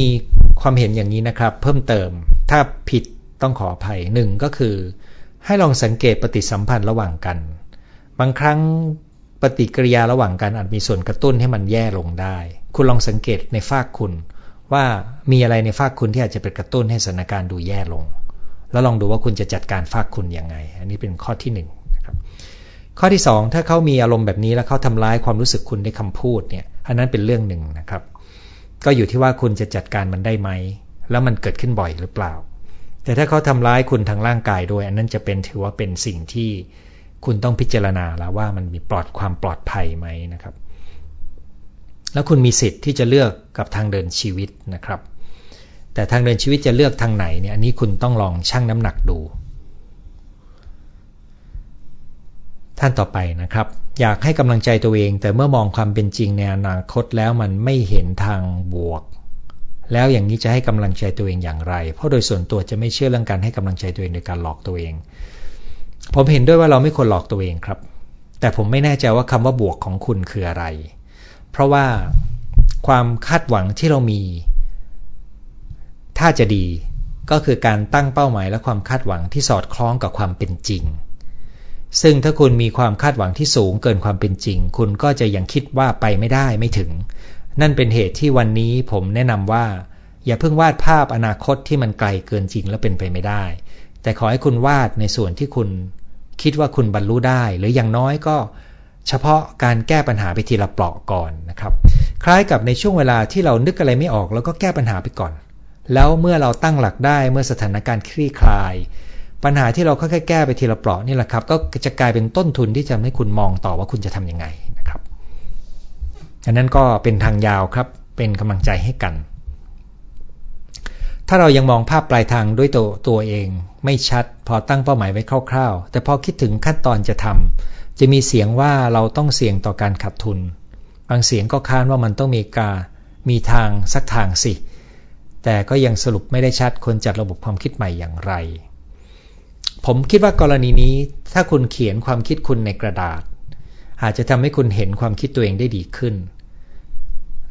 [0.62, 2.10] ความเห็นอย่างนี้นะครับ เพิ่มเติม
[2.50, 3.04] ถ้าผิด
[3.42, 4.76] ต้องขออภัยหนึ่งก็คือ
[5.46, 7.38] ให้ลองสังเกตปฏิสัมพันธ์ระหว่างกัน
[8.20, 8.60] บางครั้ง
[9.42, 12.38] ปฏิกิริยาระหว่างกันอาจมีส่วนกระตุ้นให้มันแย่ลงได้
[12.76, 14.12] คุณลองสังเกตในฝากคุณ
[14.74, 14.84] ว่า
[15.32, 18.04] มีอะไรในฝากคุณที่อาจจะเป็นกระตุ้นให้สถานการณ์ดูแย่ลง
[18.72, 21.60] แล้วลองดูว่าคุณจะจัดการฝากคุณยังไง อันนี้เป็นข้อที่1น
[21.96, 22.16] นะครับ
[23.00, 28.02] ข้อที่ 2 ถ้าเขามีอารมณ์แบบนี้แล้วเขาทำร้ายความรู้สึกคุณด้วยคำพูดเนี่ยอันนั้นเป็นเรื่องหนึ่งนะครับ
[28.86, 30.50] ก็อยู่ที่ว่าคุณจะจัดการมันได้ไหม
[31.12, 32.34] แล้วมันเกิดขึ้นบ่อยหรือเปล่า
[33.04, 36.50] แต่ถ้าเขาทำร้ายคุณทางร่างกายด้วย อันนั้นจะเป็นถือว่าเป็นสิ่งที่
[37.26, 40.56] คุณต้องพิจารณาแล้วว่ามันมีปลอดความปลอดภัยไหมนะครับ
[42.14, 45.00] แล้วคุณมีสิทธิ์ที่จะเลือกกับทางเดินชีวิตนะครับ
[45.94, 49.18] แต่ทางเดินชีวิตจะเลือกทางไหนเนี่ยอันนี้คุณต้องลองชั่งน้ำหนักดู
[52.82, 53.68] ท่านต่อไปนะครับ
[54.00, 58.42] อยากให้กำลังใจตัวเอง แต่เมื่อมองความเป็นจริงในอนาคตแล้วมันไม่เห็นทาง
[58.74, 59.04] บวก
[59.94, 64.94] แล้วอย่างนี้จะให้กำลังใจตัวเองอย่างไร เพราะโดยส่วนตัวจะไม่เชื่อเรื่องการให้กำลังใจตัวเองโดยการหลอกตัวเอง
[66.16, 67.80] ผมเห็นด้วยว่าเราไม่ควรหลอกตัวเองครับ
[68.40, 70.66] แต่ผมไม่แน่ใจว่าคำว่าบวกของคุณคืออะไร
[71.52, 71.86] เพราะว่า
[72.88, 74.22] ความคาดหวังที่เรามี
[76.20, 76.66] ถ้าจะดี
[77.32, 80.84] ก็คือการตั้งเป้าหมายและความคาดหวังที่สอดคล้องกับความเป็นจริง
[82.02, 86.92] ซึ่งถ้าคุณมีความคาดหวังที่สูงเกินความเป็นจริง คุณก็จะยังคิดว่าไปไม่ได้ไม่ถึง
[87.62, 89.66] นั่นเป็นเหตุที่วันนี้ผมแนะนำว่า
[90.26, 93.44] อย่าเพิ่งวาดภาพอนาคตที่มันไกลเกินจริงและเป็นไปไม่ได้
[94.04, 95.70] แต่ขอให้คุณวาดในส่วนที่คุณ
[96.42, 98.38] คิดว่าคุณบรรลุได้ หรืออย่างน้อยก็
[99.08, 101.74] เฉพาะการแก้ปัญหาไปทีละเปราะก่อนนะครับ
[102.24, 105.34] คล้ายกับในช่วงเวลาที่เรานึกอะไรไม่ออกแล้วก็แก้ปัญหาไปก่อน
[105.94, 108.74] แล้วเมื่อเราตั้งหลักได้เมื่อสถานการณ์คลี่คลาย
[109.44, 114.46] ปัญหาที่เราค่อยๆแก้ไปทีละเปราะนี่แหละครับ ก็จะกลายเป็นต้นทุนที่จะให้คุณมองต่อว่าคุณจะทํำยังไง
[114.78, 115.02] นะครับ
[116.46, 117.88] อันนั้นก็เป็นทางยาวครับ
[118.18, 119.14] เป็นกำลังใจให้กัน
[121.28, 123.48] ถ้าเรายังมองภาพปลายทางด้วยตัวตัวเอง
[123.86, 130.40] ไม่ชัด พอตั้งเป้าหมายไว้คร่าวๆ แต่พอคิดถึงขั้นตอนจะทำจะมีเสียงว่าเราต้องเสี่ยงต่อการขาดทุน
[131.10, 132.72] บางเสียงก็ค้านว่ามันต้องมีกา
[133.30, 134.54] มีทางสักทางสิ
[135.44, 138.34] แต่ก็ยังสรุปไม่ได้ชัดคนจัดระบบความคิดใหม่อย่างไร
[139.86, 140.96] ผมคิดว่ากรณีนี้
[141.34, 143.22] ถ้าคุณเขียนความคิดคุณในกระดาษ
[144.04, 146.16] อาจจะทำให้คุณเห็นความคิดตัวเองได้ดีขึ้น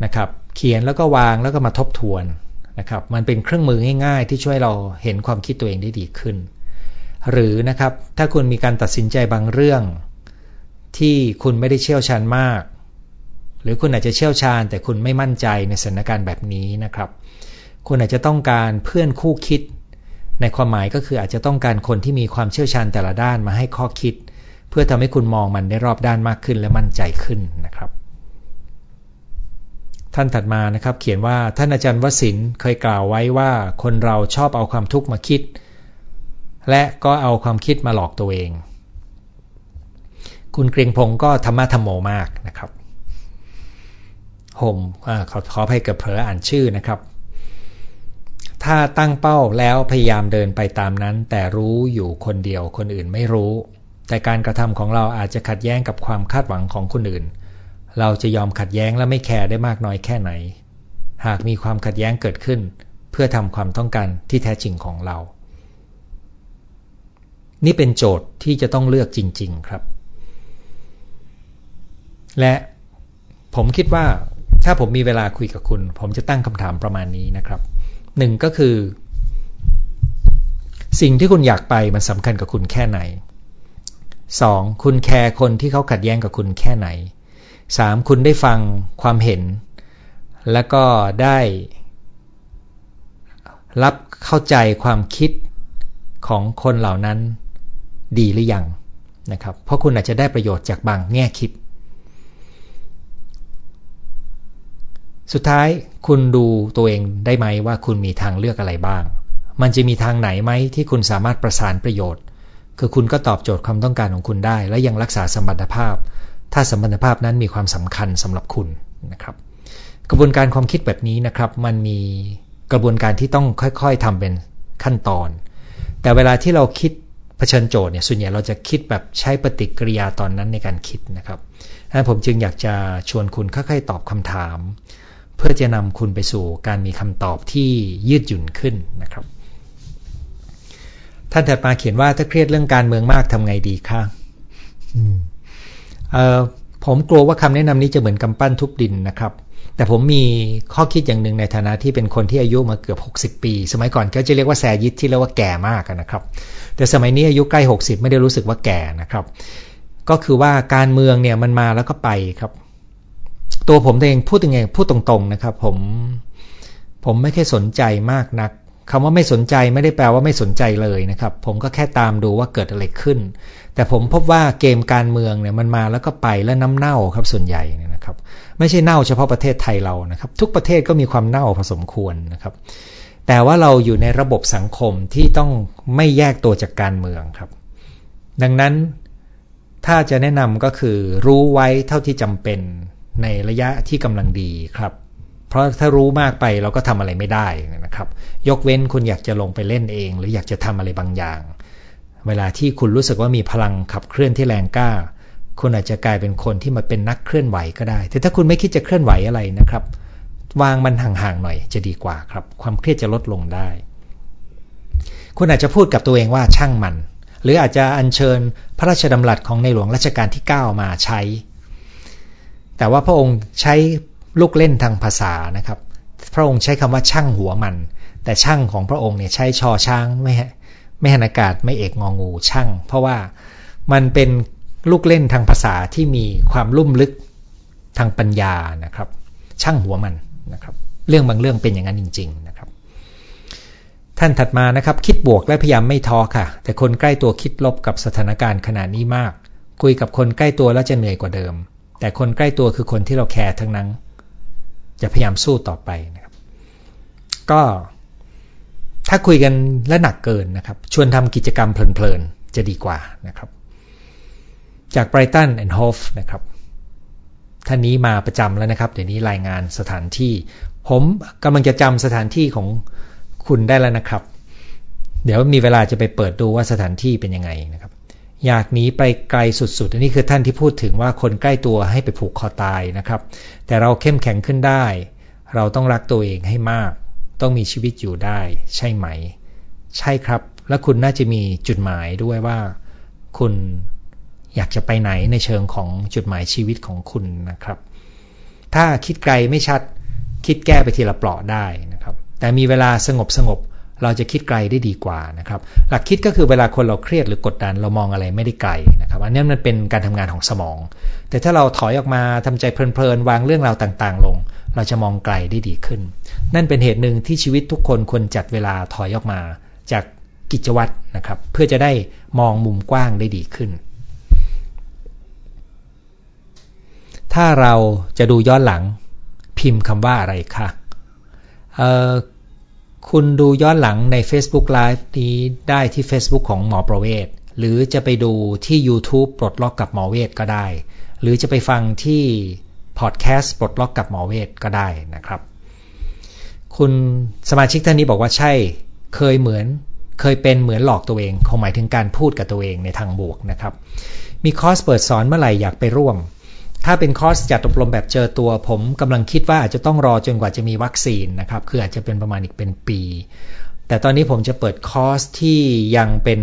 [0.04, 2.24] นะครับ เขียนแล้วก็วางแล้วก็มาทบทวน
[2.78, 4.72] นะครับ มันเป็นเครื่องมือง่ายๆ ที่ช่วยเรา
[5.02, 6.36] เห็นความคิดตัวเองได้ดีขึ้น
[7.30, 9.82] หรือนะครับถ้าคุณมีการตัดสินใจบางเรื่อง
[10.98, 12.62] ที่คุณไม่ได้เชี่ยวชาญมาก
[13.62, 17.08] หรือคุณอาจจะเชี่ยวชาญ แต่คุณไม่มั่นใจในสถานการณ์แบบนี้นะครับ
[17.88, 19.60] คุณอาจจะต้องการเพื่อนคู่คิด
[20.40, 24.14] ในความหมายก็คืออาจจะต้องการคนที่มีความเชี่ยวชาญแต่ละด้านมาให้ข้อคิด
[24.70, 27.90] เพื่อทำให้คุณมองมันได้รอบด้านมากขึ้นและมั่นใจขึ้นนะครับ
[30.14, 33.50] ท่านถัดมานะครับ เขียนว่าท่านอาจารย์วสินเคยกล่าวไว้ว่า
[33.82, 35.42] คนเราชอบเอาความทุกข์มาคิด
[36.70, 38.50] และก็เอาความคิดมาหลอกตัวเอง
[40.56, 42.70] คุณเกรียงพงศ์ก็ธรรมะธรรมโมมากนะครับ
[44.56, 44.78] โฮม
[45.30, 46.98] ขอขอให้กับเผลออ่านชื่อนะครับ
[48.64, 53.52] ถ้าตั้งเป้าแล้วพยายามเดินไปตามนั้น แต่รู้อยู่คนเดียวคนอื่นไม่รู้
[54.08, 57.24] แต่การกระทำของเราอาจจะขัดแย้งกับความคาดหวังของคนอื่น
[57.98, 60.30] เราจะยอมขัดแย้งและไม่แคร์ได้มากน้อยแค่ไหน
[61.26, 62.60] หากมีความขัดแย้งเกิดขึ้น
[63.12, 65.16] เพื่อทำความต้องการที่แท้จริงของเรา
[67.64, 69.82] นี่เป็นโจทย์ที่จะต้องเลือกจริง ๆครับ
[72.40, 72.54] และ
[73.54, 74.04] ผมคิดว่า
[74.64, 77.60] ถ้าผมมีเวลาคุยกับคุณ ผมจะตั้งคำถามประมาณนี้นะครับ
[78.18, 78.76] หนึ่งก็คือ
[81.00, 82.98] สิ่งที่คุณอยากไปมันสำคัญกับคุณแค่ไหน
[84.40, 86.88] สองคุณแคร์คนที่เขาขัดแย้งกับคุณแค่ไหน
[87.78, 88.58] สามคุณได้ฟัง
[89.02, 89.42] ความเห็น
[90.52, 90.84] แล้วก็
[91.22, 91.38] ได้
[93.82, 93.94] รับ
[94.24, 95.30] เข้าใจความคิด
[96.26, 97.18] ของคนเหล่านั้น
[98.18, 98.64] ดีหรือยัง
[99.32, 101.50] นะครับ เพราะคุณอาจจะได้ประโยชน์จากบางแง่คิด
[105.32, 105.68] สุดท้าย
[106.06, 106.44] คุณดู
[106.76, 109.02] ตัวเองได้ไหมว่าคุณมีทางเลือกอะไรบ้าง
[109.62, 112.22] มันจะมีทางไหนไหมที่คุณสามารถประสานประโยชน์
[112.78, 115.94] คือคุณก็ตอบโจทย์ความต้องการของคุณได้ และยังรักษาสมรรถภาพ
[116.52, 118.68] ถ้าสมรรถภาพนั้นมีความสำคัญสำหรับคุณ
[119.12, 119.34] นะครับ
[120.10, 121.98] กระบวนการความคิดแบบนี้นะครับ มันมี
[122.72, 124.32] กระบวนการที่ต้องค่อยๆทำเป็น
[124.84, 125.28] ขั้นตอน
[126.02, 126.92] แต่เวลาที่เราคิด
[127.38, 131.38] เผชิญโจทย์เนี่ยส่วนใหญ่เราจะคิดแบบใช้ปฏิกิริยาตอนนั้นในการคิดนะครับ
[131.88, 132.74] ดังนั้นผมจึงอยากจะ
[133.10, 134.58] ชวนคุณค่อยๆตอบคำถาม
[135.40, 137.70] เพื่อจะนำคุณไปสู่การมีคำตอบที่
[138.08, 139.24] ยืดหยุ่นขึ้นนะครับ
[141.32, 144.00] ท่านถัดมาเขียนว่าถ้าเครียดเรื่องการเมืองมากทำไงดีคะ
[146.84, 149.32] ผมกลัวว่าคำแนะนำนี้จะเหมือนกำปั้นทุบดินนะครับ
[149.76, 150.24] แต่ผมมี
[150.74, 156.22] ข้อคิดอย่างหนึ่งในฐานะที่เป็นคนที่อายุมาเกือบ 60 ปี สมัยก่อนก็จะเรียกว่าแซยิดที่เรียกว่าแก่มากนะครับ
[156.76, 159.24] แต่สมัยนี้อายุใกล้ 60 ไม่ได้รู้สึกว่าแก่นะครับ
[160.10, 162.10] ก็คือว่าการเมืองเนี่ยมันมาแล้วก็ไป
[162.40, 162.52] ครับ
[163.70, 165.76] ตัวผมเองพูดยังไงพูดตรงๆนะครับ ผม
[167.04, 168.50] ผมไม่ค่อยสนใจมากนัก
[168.90, 173.18] คำว่าไม่สนใจไม่ได้แปลว่าไม่สนใจเลยนะครับ ผมก็แค่ตามดูว่าเกิดอะไรขึ้น
[173.74, 177.62] แต่ผมพบว่าเกมการเมืองเนี่ยมันมาแล้วก็ไปแล้วน้ำเน่าครับส่วนใหญ่
[177.94, 178.16] นะครับ
[178.58, 182.54] ไม่ใช่เน่าเฉพาะประเทศไทยเรานะครับ ทุกประเทศก็มีความเน่าผสมควรนะครับ
[183.26, 185.50] แต่ว่าเราอยู่ในระบบสังคมที่ต้อง
[185.96, 187.50] ไม่แยกตัวจากการเมืองครับ
[188.42, 188.74] ดังนั้น
[189.86, 190.96] ถ้าจะแนะนำก็คือ
[191.26, 192.60] รู้ไว้เท่าที่จำเป็น
[193.22, 194.92] ในระยะที่กำลังดีครับ
[195.48, 197.48] เพราะถ้ารู้มากไปเราก็ทำอะไรไม่ได้
[197.84, 198.08] นะครับ
[198.48, 201.40] ยกเว้นคุณอยากจะลงไปเล่นเอง หรืออยากจะทำอะไรบางอย่าง
[202.26, 204.90] เวลาที่คุณรู้สึกว่ามีพลังขับเคลื่อนที่แรงกล้า
[205.60, 209.84] คุณอาจจะกลายเป็นคนที่มาเป็นนักเคลื่อนไหวก็ได้ แต่ถ้าคุณไม่คิดจะเคลื่อนไหวอะไรนะครับ
[210.62, 213.68] วางมันห่างๆหน่อยจะดีกว่าครับ ความเครียดจะลดลงได้
[215.38, 216.94] คุณอาจจะพูดกับตัวเองว่าช่างมัน
[217.42, 218.38] หรืออาจจะอัญเชิญ
[218.78, 221.20] พระราชดำรัสของในหลวงรัชกาลที่ 9 มาใช้
[222.80, 223.74] แต่ว่าพระองค์ใช้
[224.40, 225.78] ลูกเล่นทางภาษานะครับ
[226.34, 227.76] พระองค์ใช้คำว่าช่างหัวมัน
[228.24, 230.32] แต่ช่างของพระองค์เนี่ยใช้ชอช้างไม่
[231.00, 233.16] ไม่หันอากาศไม่เอกงองูช่าง เพราะว่า
[233.92, 234.30] มันเป็น
[234.90, 237.12] ลูกเล่นทางภาษาที่มีความลุ่มลึก
[237.98, 238.54] ทางปัญญา
[238.84, 239.08] นะครับ
[239.62, 240.14] ช่างหัวมัน
[240.52, 240.74] นะครับ
[241.08, 242.68] เรื่องบางเรื่องเป็นอย่างนั้นจริง ๆนะครับ
[244.18, 249.32] ท่านถัดมานะครับ คิดบวกและพยายามไม่ท้อค่ะ แต่คนใกล้ตัวคิดลบกับสถานการณ์ขนาดนี้มาก
[249.82, 251.54] คุยกับคนใกล้ตัวแล้วจะเหนื่อยกว่าเดิม
[252.00, 253.88] แต่คนใกล้ตัวคือคนที่เราแคร์ทั้งนั้น
[255.02, 256.32] จะพยายามสู้ต่อไปนะครับ
[257.50, 257.62] ก็
[259.08, 259.54] ถ้าคุยกัน
[259.88, 262.98] และหนักเกินนะครับ ชวนทำกิจกรรมเพลินๆ จะดีกว่า
[263.28, 263.48] นะครับ
[264.94, 266.42] จากไบรตันแอนด์โฮฟนะครับ
[267.68, 270.32] ท่านนี้มาประจำแล้วนะครับ เดี๋ยวนี้รายงานสถานที่
[270.88, 271.02] ผม
[271.44, 272.66] กำลังจะจำสถานที่ของ
[273.46, 274.22] คุณได้แล้วนะครับ
[275.24, 277.89] เดี๋ยวมีเวลาจะไปเปิดดูว่าสถานที่เป็นยังไงนะครับ
[278.46, 283.20] อยากหนีไปไกลสุดๆ อันนี้คือท่านที่พูดถึงว่าคนใกล้ตัวให้ไปผูกคอตายนะครับ
[283.66, 284.84] แต่เราเข้มแข็งขึ้นได้
[285.54, 286.92] เราต้องรักตัวเองให้มาก
[287.40, 288.40] ต้องมีชีวิตอยู่ได้
[288.76, 289.06] ใช่ไหม
[289.98, 292.58] ใช่ครับ และคุณน่าจะมีจุดหมายด้วยว่า
[293.38, 293.52] คุณ
[294.56, 297.78] อยากจะไปไหนในเชิงของจุดหมายชีวิตของคุณนะครับ
[298.74, 299.80] ถ้าคิดไกลไม่ชัด
[300.46, 303.58] คิดแก้ไปทีละเปลาะได้นะครับ แต่มีเวลาสงบสงบ
[304.02, 310.78] เราจะคิดไกลได้ดีกว่านะครับ หลักคิดก็คือเวลาคนเราเครียดหรือกดดันเรามองอะไรไม่ได้ไกลนะครับอันนี้มันเป็นการทำงานของสมอง
[311.30, 314.36] แต่ถ้าเราถอยออกมาทำใจเพลินๆวางเรื่องราวต่างๆ ลง
[314.76, 316.00] เราจะมองไกลได้ดีขึ้น
[316.54, 319.40] นั่นเป็นเหตุหนึ่งที่ชีวิตทุกคนควรจัดเวลาถอยออกมา
[319.92, 320.04] จาก
[320.52, 321.92] กิจวัตรนะครับ เพื่อจะได้
[322.38, 323.70] มองมุมกว้างได้ดีขึ้น
[327.34, 327.74] ถ้าเรา
[328.18, 328.82] จะดูย้อนหลัง
[329.58, 330.68] พิมพ์คำว่าอะไรคะ
[333.08, 335.34] คุณดูย้อนหลังใน Facebook Live นี้
[335.68, 337.26] ได้ที่ Facebook ของหมอประเวศ
[337.58, 338.32] หรือจะไปดู
[338.66, 340.66] ที่ YouTube ปลดล็อกกับหมอเวศก็ได้
[341.20, 342.22] หรือจะไปฟังที่
[342.98, 345.40] พอดแคสต์ปลดล็อกกับหมอเวศก็ได้นะครับ
[346.76, 346.92] คุณ
[347.50, 348.52] สมาชิกท่านนี้บอกว่าใช่
[349.16, 349.66] เคยเหมือน
[350.20, 353.74] เคยเป็นเหมือนหลอกตัวเองคงหมายถึงการพูดกับตัวเองในทางบวกนะครับ
[354.44, 356.16] มีคอร์สเปิดสอนเมื่อไหร่อยากไปร่วม
[356.84, 363.00] ถ้าเป็นคอร์สจัดอบรมแบบเจอตัว ผมกำลังคิดว่าอาจจะต้องรอจนกว่าจะมีวัคซีนนะครับคืออาจจะเป็นประมาณอีกเป็นปี
[363.88, 365.60] แต่ตอนนี้ผมจะเปิดคอร์สที่
[365.96, 366.40] ยังเป็น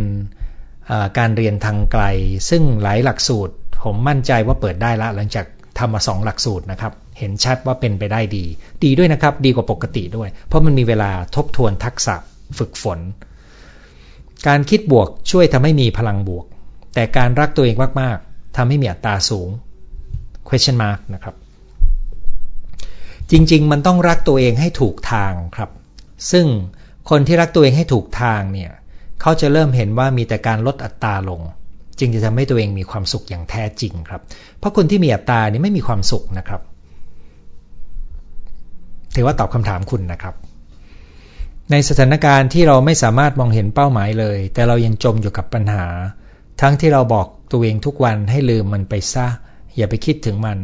[1.17, 2.03] การเรียนทางไกล
[2.49, 5.45] ซึ่งหลายหลักสูตร ผมมั่นใจว่าเปิดได้ละหลังจาก
[5.79, 8.45] ทำมาสองหลักสูตรนะครับ เห็นชัดว่าเป็นไปได้ดี
[8.83, 12.15] ดีด้วยนะครับ ดีกว่าปกติด้วย เพราะมันมีเวลาทบทวนทักษะ
[12.57, 12.99] ฝึกฝน
[14.47, 16.45] การคิดบวกช่วยทำให้มีพลังบวก
[16.93, 19.49] แต่การรักตัวเองมากๆทำให้มีอัตราสูง
[20.49, 21.35] question mark นะครับ
[23.31, 25.69] จริง ๆ มันต้องรักตัวเองให้ถูกทางครับ
[26.31, 26.45] ซึ่ง
[27.09, 28.71] คนที่รักตัวเองให้ถูกทางเนี่ย
[29.21, 31.41] เขาจะเริ่มเห็นว่ามีแต่การลดอัตราลง
[31.99, 34.21] จึงจะทำให้ตัวเองมีความสุขอย่างแท้จริงครับ
[34.57, 36.61] เพราะคนที่มีอัตรานี่ไม่มีความสุขนะครับ
[39.15, 40.35] ถือว่าตอบคำถามคุณนะครับ
[41.71, 45.85] ในสถานการณ์ที่เราไม่สามารถมองเห็นเป้าหมายเลย แต่เรายังจมอยู่กับปัญหา
[46.61, 49.27] ทั้งที่เราบอกตัวเองทุกวันให้ลืมมันไปซะ
[49.77, 50.59] อย่าไปคิดถึงมัน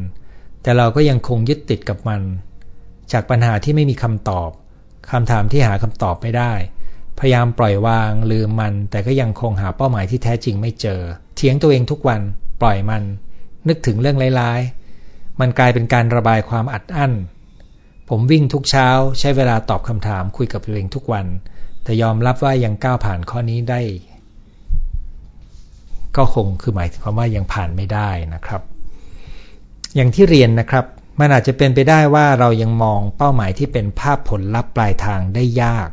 [0.61, 2.21] แต่เราก็ยังคงยึดติดกับมัน
[3.11, 4.49] จากปัญหาที่ไม่มีคำตอบ
[5.11, 6.53] คำถามที่หาคำตอบไม่ได้
[7.19, 10.99] พยายามปล่อยวางลืมมัน แต่ก็ยังคงหาเป้าหมายที่แท้จริงไม่เจอ
[11.35, 12.21] เถียงตัวเองทุกวัน
[12.61, 13.03] ปล่อยมัน
[13.67, 17.13] นึกถึงเรื่องร้ายๆ มันกลายเป็นการระบายความอัดอั้น
[18.09, 18.87] ผมวิ่งทุกเช้า
[19.19, 21.25] ใช้เวลาตอบคำถามคุยกับตัวเองทุกวัน
[21.83, 23.81] แต่ยอมรับว่ายังก้าวผ่านข้อนี้ได้
[26.17, 28.61] ก็คงคือหมายถึงความว่ายังผ่านไม่ได้นะครับ
[29.95, 30.85] อย่างที่เรียนนะครับ
[31.19, 35.89] มันอาจจะเป็นไปได้ว่าเรายังมองเป้าหมายที่เป็นภาพผลลัพธ์ปลายทางได้ยาก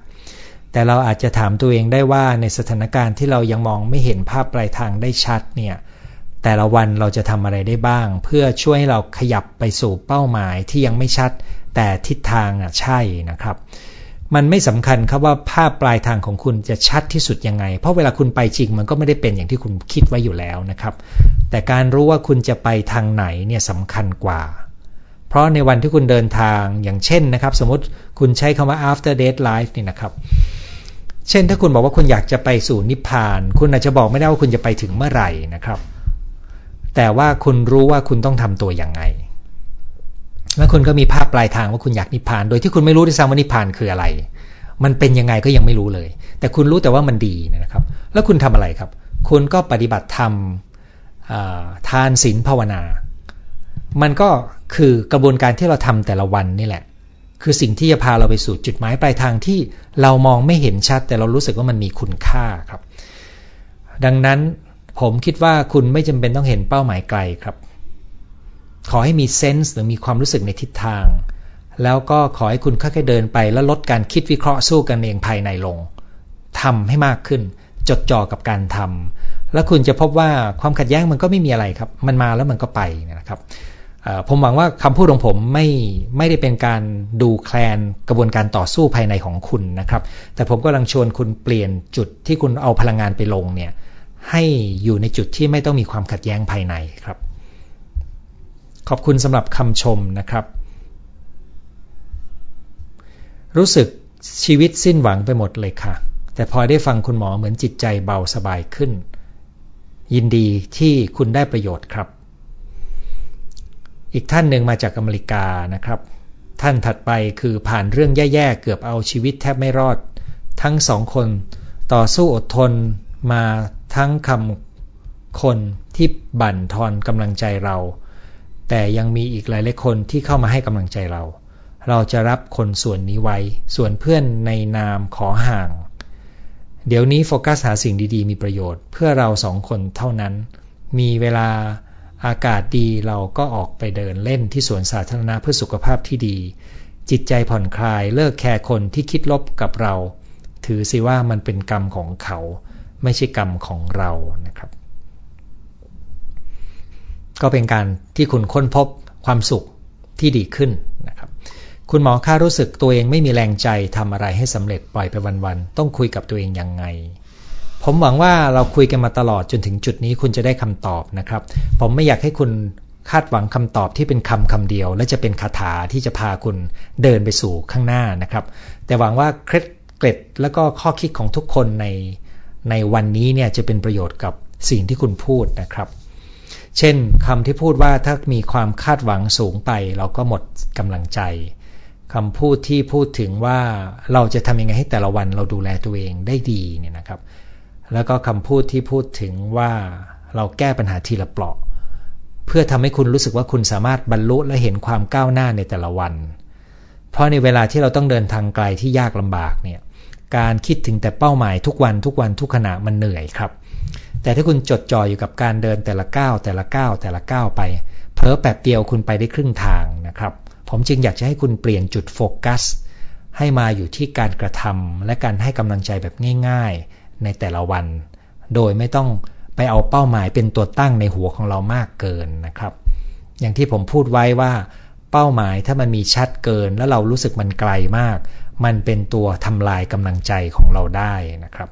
[0.73, 5.77] แต่เราอาจจะถามตัวเองได้ว่าในสถานการณ์ที่เรายังมองไม่เห็นภาพปลายทางได้ชัดเนี่ย
[6.43, 11.31] แต่ละวันเราจะทำอะไรได้บ้าง เพื่อช่วยให้เราขยับไปสู่เป้าหมายที่ยังไม่ชัด
[11.75, 13.57] แต่ทิศทางอะใช่นะครับ
[14.35, 20.95] มันไม่สำคัญครับว่าภาพปลายทางของคุณจะชัดที่สุดยังไง เพราะเวลาคุณไปจริงมันก็ไม่ได้เป็นอย่างที่คุณคิดไว้อยู่แล้วนะครับ
[21.51, 24.43] แต่การรู้ว่าคุณจะไปทางไหนเนี่ยสำคัญกว่า
[25.29, 27.85] เพราะในวันที่คุณเดินทางอย่างเช่นนะครับ สมมติ
[28.19, 30.13] คุณใช้คำว่า after death life นี่นะครับ
[31.29, 35.79] เช่นถ้าคุณบอกว่าคุณอยากจะไปสู่นิพพาน คุณอาจจะบอกไม่ได้ว่าคุณจะไปถึงเมื่อไหร่นะครับ
[36.97, 39.03] แต่ว่าคุณรู้ว่าคุณต้องทำตัวอย่างไง
[40.57, 44.05] แล้วคุณก็มีภาพปลายทางว่าคุณอยากนิพพาน โดยที่คุณไม่รู้ด้วยซ้ำว่านิพพานคืออะไร
[44.85, 46.09] มันเป็นยังไงก็ยังไม่รู้เลย
[46.41, 48.91] แต่คุณรู้แต่ว่ามันดีนะครับ แล้วคุณทำอะไรครับ
[49.29, 50.33] คุณก็ปฏิบัติธรรม
[51.89, 52.81] ทานศีลภาวนา
[54.03, 54.29] มันก็
[54.75, 56.83] คือกระบวนการที่เราทำแต่ละวันนี่แหละ
[57.43, 59.59] คือสิ่งที่จะพาเราไปสู่จุดหมายปลายทางที่
[60.03, 62.81] เรามองไม่เห็นชัด แต่เรารู้สึกว่ามันมีคุณค่าครับ
[64.05, 64.39] ดังนั้น
[65.01, 67.57] ผมคิดว่าคุณไม่จำเป็นต้องเห็นเป้าหมายไกลครับ
[68.91, 71.07] ขอให้มีเซนส์หรือมีความรู้สึกในทิศทาง
[71.83, 75.77] แล้วก็ขอให้คุณค่อยๆเดินไป แล้วลดการคิดวิเคราะห์สู้กันเองภายในลง
[76.61, 77.43] ทำให้มากขึ้น
[77.89, 80.31] จดจ่อกับการทำแล้วคุณจะพบว่า
[80.61, 82.81] ความขัดแย้งมันก็ไม่มีอะไรครับ มันมาแล้วมันก็ไป
[83.21, 83.41] นะครับ
[84.29, 85.67] ผมหวังว่าคำพูดของผมไม่
[86.19, 86.83] ไม่ได้เป็นการ
[87.23, 87.79] ดูแคลน
[88.09, 90.03] กระบวนการต่อสู้ภายในของคุณนะครับ
[90.35, 93.73] แต่ผมก็กำลังชวนคุณเปลี่ยนจุดที่คุณเอาพลังงานไปลงเนี่ย
[94.31, 94.43] ให้
[94.85, 96.75] อยู่ในจุดที่ไม่ต้องมีความขัดแย้งภายใน
[97.05, 97.19] ครับ
[98.89, 100.45] ขอบคุณสำหรับคำชมนะครับ
[103.57, 103.89] รู้สึก
[104.45, 105.95] ชีวิตสิ้นหวังไปหมดเลยค่ะ
[106.35, 108.91] แต่พอได้ฟังคุณหมอเหมือนจิตใจเบาสบายขึ้น
[110.15, 110.47] ยินดี
[110.79, 112.09] ที่คุณได้ประโยชน์ครับ
[114.15, 116.01] อีกท่านหนึ่งมาจากอเมริกานะครับ
[116.63, 117.11] ท่านถัดไป
[117.41, 119.99] คือผ่านเรื่องแย่ๆ เกือบเอาชีวิตแทบไม่รอด
[120.63, 121.29] ทั้งสองคน
[121.95, 122.73] ต่อสู้อดทน
[123.33, 123.43] มา
[123.97, 125.59] ทั้งคำคน
[125.97, 126.07] ที่
[126.41, 127.77] บั่นทอนกำลังใจเรา
[128.71, 131.23] แต่ยังมีอีกหลายหลายคนที่เข้ามาให้กำลังใจเรา
[131.89, 133.39] เราจะรับคนส่วนนี้ไว้
[133.77, 135.71] ส่วนเพื่อนในนามขอห่าง
[136.89, 140.35] เดี๋ยวนี้โฟกัสหาสิ่งดีๆ มีประโยชน์ เพื่อเราสองคนเท่านั้น
[140.99, 141.49] มีเวลา
[142.27, 146.37] อากาศดีเราก็ออกไปเดินเล่นที่สวนสาธารณะเพื่อสุขภาพที่ดี
[147.11, 149.95] จิตใจผ่อนคลายเลิกแคร์คนที่คิดลบกับเรา
[150.67, 152.39] ถือสิว่ามันเป็นกรรมของเขา
[153.03, 154.11] ไม่ใช่กรรมของเรา
[154.47, 154.71] นะครับ
[157.43, 157.87] ก็เป็นการ
[158.17, 158.87] ที่คุณค้นพบ
[159.27, 159.65] ความสุข
[160.21, 160.71] ที่ดีขึ้น
[161.09, 161.29] นะครับ
[161.91, 165.15] คุณหมอค่ารู้สึกตัวเองไม่มีแรงใจทำอะไรให้สำเร็จปล่อยไป
[165.45, 166.85] วันๆต้องคุยกับตัวเองยังไง
[167.85, 171.43] ผมหวังว่าเราคุยกันมาตลอดจนถึงจุดนี้คุณจะได้คำตอบนะครับ
[171.81, 172.51] ผมไม่อยากให้คุณ
[173.11, 176.57] คาดหวังคำตอบที่เป็นคำคำเดียว และจะเป็นคาถาที่จะพาคุณ
[177.03, 178.45] เดินไปสู่ข้างหน้านะครับ
[178.87, 179.65] แต่หวังว่าเคล็ด
[179.99, 181.87] เกร็ดและก็ข้อคิดของทุกคนใน
[182.71, 184.35] ในวันนี้เนี่ยจะเป็นประโยชน์กับ
[184.71, 185.89] สิ่งที่คุณพูดนะครับ
[186.79, 186.97] เช่น
[187.27, 190.43] คำที่พูดว่าถ้ามีความคาดหวังสูงไป เราก็หมด
[190.79, 191.21] กำลังใจ
[192.15, 193.59] คำพูดที่พูดถึงว่า
[194.13, 197.21] เราจะทำยังไงให้แต่ละวันเราดูแลตัวเองได้ดีเนี่ยนะครับ
[197.93, 199.71] แล้วก็คำพูดที่พูดถึงว่า
[200.37, 201.57] เราแก้ปัญหาทีละเปราะ
[202.47, 206.15] เพื่อทำให้คุณรู้สึกว่าคุณสามารถบรรลุและเห็นความก้าวหน้าในแต่ละวัน
[207.11, 209.81] เพราะในเวลาที่เราต้องเดินทางไกลที่ยากลำบากเนี่ย
[210.37, 213.51] การคิดถึงแต่เป้าหมายทุกวันทุกวันทุกขณะมันเหนื่อยครับ
[214.23, 217.63] แต่ถ้าคุณจดจ่ออยู่กับการเดินแต่ละก้าวแต่ละก้าวแต่ละก้าวไป
[218.15, 220.33] เพ้อแป๊บเดียวคุณไปได้ครึ่งทางนะครับ
[220.69, 222.63] ผมจึงอยากจะให้คุณเปลี่ยนจุดโฟกัส
[223.39, 226.15] ให้มาอยู่ที่การกระทำและการให้กำลังใจแบบ
[226.49, 227.87] ง่าย ๆ ในแต่ละวัน
[228.55, 229.09] โดยไม่ต้อง
[229.57, 232.73] ไปเอาเป้าหมายเป็นตัวตั้งในหัวของเรามากเกินนะครับ
[233.41, 234.53] อย่างที่ผมพูดไว้ว่า
[235.13, 238.19] เป้าหมายถ้ามันมีชัดเกิน แล้วเรารู้สึกมันไกลมาก
[238.65, 241.69] มันเป็นตัวทำลายกำลังใจของเราได้นะครับ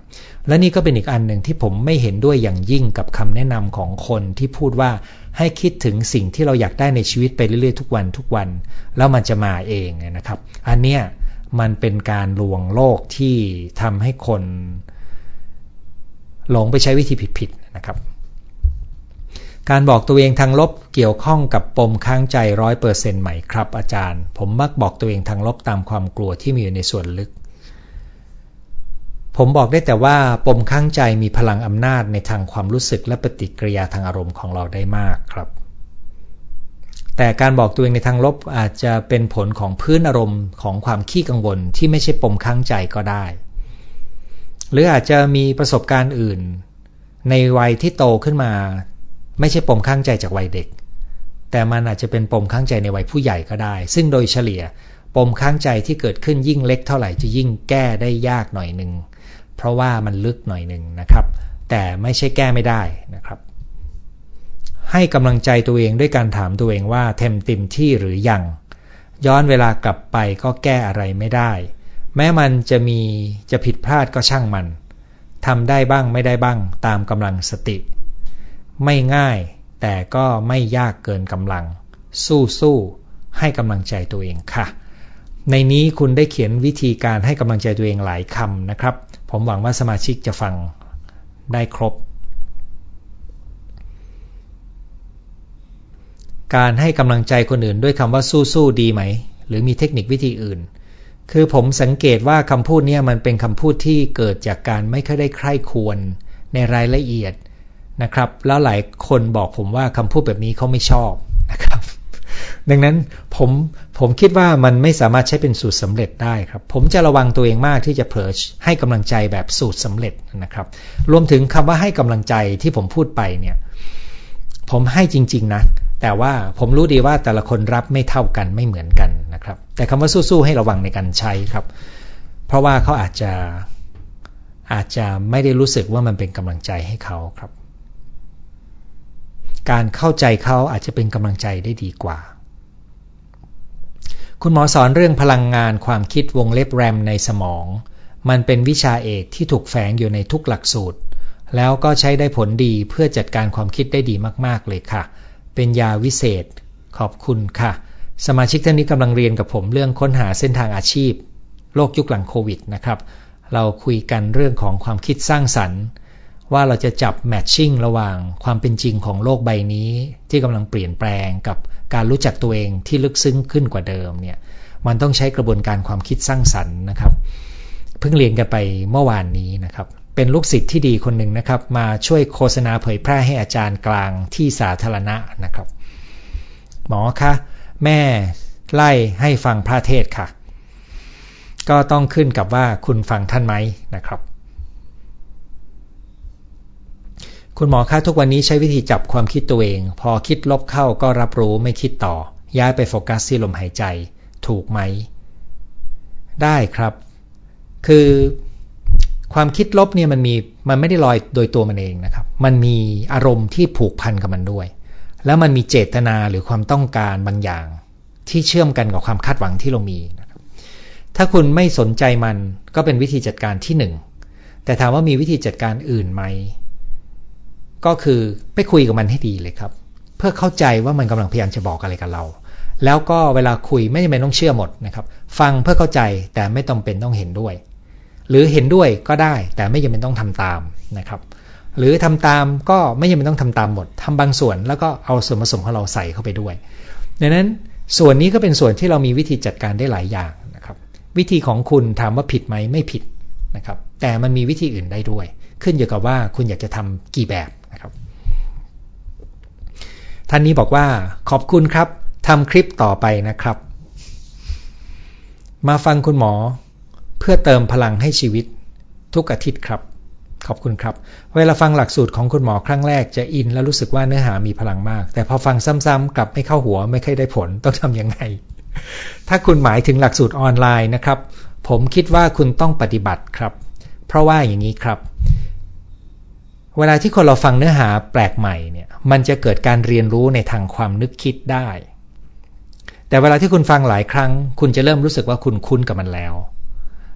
[0.48, 4.90] และนี่ก็เป็นอีกอันหนึ่งที่ผมไม่เห็นด้วยอย่างยิ่งกับคำแนะนำของคนที่พูดว่า
[5.38, 8.48] ให้คิดถึงสิ่งที่เราอยากได้ในชีวิตไปเรื่อยๆทุกวันทุกวัน
[8.96, 11.00] แล้วมันจะมาเองนะครับ อันเนี้ย
[11.60, 13.36] มันเป็นการลวงโลกที่
[13.80, 14.42] ทำให้คน
[16.50, 17.96] หลงไปใช้วิธีผิดๆนะครับ
[19.70, 27.30] การบอกตัวเองทางลบเกี่ยวข้องกับปมค้างใจร้อยเปอร์เซ็นต์ไหมครับอาจารย์ ผมมักบอกตัวเองทางลบตามความกลัวที่มีอยู่ในส่วนลึก
[29.36, 30.16] ผมบอกได้แต่ว่า
[30.46, 35.48] ปมข้างใจมีพลังอำนาจในทางความรู้สึกและปฏิกิริยาทางอารมณ์ของเราได้มากครับ
[37.16, 43.24] แต่การบอกตัวเองในทางลบอาจจะเป็นผลของพื้นอารมณ์ของความขี้กังวลที่ไม่ใช่ปมค้างใจก็ได้
[44.70, 46.40] หรืออาจจะมีประสบการณ์อื่น
[47.30, 48.52] ในวัยที่โตขึ้นมา
[49.40, 50.68] ไม่ใช่ปมข้างใจจากวัยเด็ก
[51.50, 54.62] แต่มันอาจจะเป็นปมข้างใจในวัยผู้ใหญ่ก็ได้ ซึ่งโดยเฉลี่ย
[55.16, 58.92] ปมข้างใจที่เกิดขึ้นยิ่งเล็กเท่าไหร่จะยิ่งแก้ได้ยากหน่อยหนึ่ง
[59.56, 61.26] เพราะว่ามันลึกหน่อยหนึ่งนะครับ
[61.70, 62.82] แต่ไม่ใช่แก้ไม่ได้
[63.14, 63.38] นะครับ
[64.92, 68.42] ให้กำลังใจตัวเองด้วยการถามตัวเองว่าเต็มติมที่หรือยัง
[69.26, 71.52] ย้อนเวลากลับไปก็แก้อะไรไม่ได้
[72.16, 73.00] แม้มันจะมี
[73.50, 74.66] จะผิดพลาดก็ช่างมัน
[75.46, 77.76] ทำได้บ้างไม่ได้บ้างตามกำลังสติ
[78.84, 79.38] ไม่ง่าย
[79.80, 81.64] แต่ก็ไม่ยากเกินกำลัง
[82.26, 82.76] สู้สู้
[83.38, 84.66] ให้กำลังใจตัวเองค่ะ
[85.50, 88.94] ในนี้คุณได้เขียนวิธีการให้กำลังใจตัวเองหลายคำนะครับ
[89.30, 90.54] ผมหวังว่าสมาชิกจะฟัง
[91.52, 91.94] ได้ครบ
[96.56, 98.22] การให้กำลังใจคนอื่นด้วยคำว่า
[98.52, 99.02] สู้ๆดีไหม
[99.48, 100.60] หรือมีเทคนิควิธีอื่น
[101.32, 105.98] คือผมสังเกตว่าคำพูดนี้มันเป็นคำพูดที่เกิดจากการไม่ค่อยได้ใคร่ควร
[106.54, 107.34] ในรายละเอียด
[108.02, 111.12] นะครับ แล้วหลายคนบอกผมว่าคำพูดแบบนี้เขาไม่ชอบ
[111.52, 111.80] นะครับ
[112.70, 112.96] ดังนั้น
[113.36, 113.50] ผม
[113.98, 118.30] ผมคิดว่ามันไม่สามารถใช้เป็นสูตรสำเร็จได้ครับ ผมจะระวังตัวเองมากที่จะเผลอ
[118.64, 120.66] ให้กำลังใจแบบสูตรสำเร็จนะครับ
[121.12, 123.56] รวมถึงคำว่าให้กำลังใจที่ผมพูดไปเนี่ย
[124.70, 125.62] ผมให้จริง ๆ นะ
[126.02, 131.64] แต่ว่าผมรู้ดีว่าแต่ละคนรับไม่เท่ากันไม่เหมือนกันนะครับ แต่คำว่าสู้ๆให้ระวังในการใช้ครับ
[132.46, 133.32] เพราะว่าเขาอาจจะ
[134.72, 137.50] อาจจะไม่ได้รู้สึกว่ามันเป็นกำลังใจให้เขาครับ
[139.70, 142.18] การเข้าใจเขาอาจจะเป็นกำลังใจได้ดีกว่า
[144.42, 147.66] คุณหมอสอนเรื่องพลังงานความคิดวงเล็บแรมในสมอง
[148.28, 150.98] มันเป็นวิชาเอกที่ถูกแฝงอยู่ในทุกหลักสูตร
[151.56, 154.14] แล้วก็ใช้ได้ผลดีเพื่อจัดการความคิดได้ดี
[154.46, 155.02] มากๆเลยค่ะ
[155.54, 156.44] เป็นยาวิเศษ
[156.98, 157.72] ขอบคุณค่ะ
[158.26, 161.12] สมาชิกท่านนี้กำลังเรียนกับผมเรื่องค้นหาเส้นทางอาชีพ
[161.74, 162.98] โลกยุคหลังโควิดนะครับ
[163.52, 165.82] เราคุยกันเรื่องของความคิดสร้างสรรค์
[166.52, 169.90] ว่าเราจะจับแมทชิ่งระหว่างความเป็นจริงของโลกใบนี้
[170.30, 171.58] ที่กำลังเปลี่ยนแปลงกับ
[171.94, 174.38] การรู้จักตัวเองที่ลึกซึ้งขึ้นกว่าเดิมเนี่ย
[174.86, 177.12] มันต้องใช้กระบวนการความคิดสร้างสรรค์นะครับ
[178.00, 178.56] เพิ่งเรียนกันไป
[178.90, 179.86] เมื่อวานนี้นะครับ
[180.16, 185.66] เป็นลูกศิษย์ที่ดีคนหนึ่งนะครับ มาช่วยโฆษณาเผยแพร่ให้อาจารย์กลางที่สาธารณะนะครับ
[186.88, 187.32] หมอคะ
[187.84, 188.00] แม่
[188.74, 188.90] ไล่
[189.20, 190.26] ให้ฟังพระเทศค่ะ
[191.68, 193.54] ก็ต้องขึ้นกับว่าคุณฟังท่านไหม
[193.94, 194.20] นะครับ
[197.60, 202.14] คุณหมอคะทุกวันนี้ใช้วิธีจับความคิดตัวเอง พอคิดลบเข้าก็รับรู้ไม่คิดต่อ
[202.58, 203.84] ย้ายไปโฟกัสที่ลมหายใจ
[204.46, 204.80] ถูกไหม
[206.42, 206.92] ได้ครับ
[207.86, 208.06] คือ
[209.34, 210.34] ความคิดลบเนี่ยมันมี
[210.68, 212.76] มันไม่ได้ลอยโดยตัวมันเองนะครับ มันมี
[213.12, 214.66] อารมณ์ที่ผูกพันกับมันด้วย
[215.26, 217.66] แล้วมันมีเจตนาหรือความต้องการบางอย่าง
[218.28, 220.40] ที่เชื่อมกันกับความคาดหวังที่เรามีนะครับ
[221.16, 222.36] ถ้าคุณไม่สนใจมัน
[222.74, 223.92] ก็เป็นวิธีจัดการที่หนึ่ง
[224.64, 226.24] แต่ถามว่ามีวิธีจัดการอื่นไหม
[227.86, 228.20] ก็คือ
[228.54, 229.72] ไปคุยกับมันให้ดีเลยครับ
[230.18, 232.24] เพื่อเข้าใจว่ามันกำลังพยายามจะบอกอะไรกับเรา
[232.84, 235.04] แล้วก็เวลาคุยไม่จำเป็นต้องเชื่อหมดนะครับ
[235.38, 236.00] ฟังเพื่อเข้าใจ
[236.34, 237.54] แต่ไม่ต้องเป็นต้องเห็นด้วย
[238.30, 240.60] หรือเห็นด้วยก็ได้แต่ไม่จำเป็นต้องทำตาม
[240.98, 241.20] นะครับ
[241.78, 246.54] หรือทำตามก็ไม่จำเป็นต้องทำตามหมดทำบางส่วนแล้วก็เอาส่วนผสมของเราใส่เข้าไปด้วย
[247.20, 247.46] ดังนั้น
[247.98, 250.76] ส่วนนี้ก็เป็นส่วนที่เรามีวิธีจัดการได้หลายอย่างนะครับ
[251.18, 253.02] วิธีของคุณถามว่าผิดไหมไม่ผิด
[253.56, 255.26] นะครับ แต่มันมีวิธีอื่นได้ด้วย
[255.62, 257.92] ขึ้นอยู่กับว่าคุณอยากจะทำกี่แบบ นะครับ
[260.30, 260.86] ท่านนี้บอกว่า
[261.30, 261.88] ขอบคุณครับ
[262.28, 263.56] ทำคลิปต่อไปนะครับ
[265.68, 266.32] มาฟังคุณหมอ
[267.18, 268.44] เพื่อเติมพลังให้ชีวิต
[269.14, 269.80] ทุกอาทิตย์ครับ
[270.46, 270.94] ขอบคุณครับ
[271.36, 275.56] เวลาฟังหลักสูตรของคุณหมอครั้งแรกจะอินและรู้สึกว่าเนื้อหามีพลังมาก แต่พอฟัง
[275.86, 278.18] ซ้ำๆกลับไม่เข้าหัวไม่ค่อยได้ผลต้องทำยังไง
[279.28, 281.18] ถ้าคุณหมายถึงหลักสูตรออนไลน์นะครับ
[281.68, 283.52] ผมคิดว่าคุณต้องปฏิบัติครับ
[284.06, 284.98] เพราะว่าอย่างนี้ครับ
[286.78, 291.68] เวลาที่คนเราฟังเนื้อหาแปลกใหม่เนี่ยมันจะเกิดการเรียนรู้ในทางความนึกคิดได้
[293.08, 296.34] แต่เวลาที่คุณฟังหลายครั้ง คุณจะเริ่มรู้สึกว่าคุณคุ้นกับมันแล้ว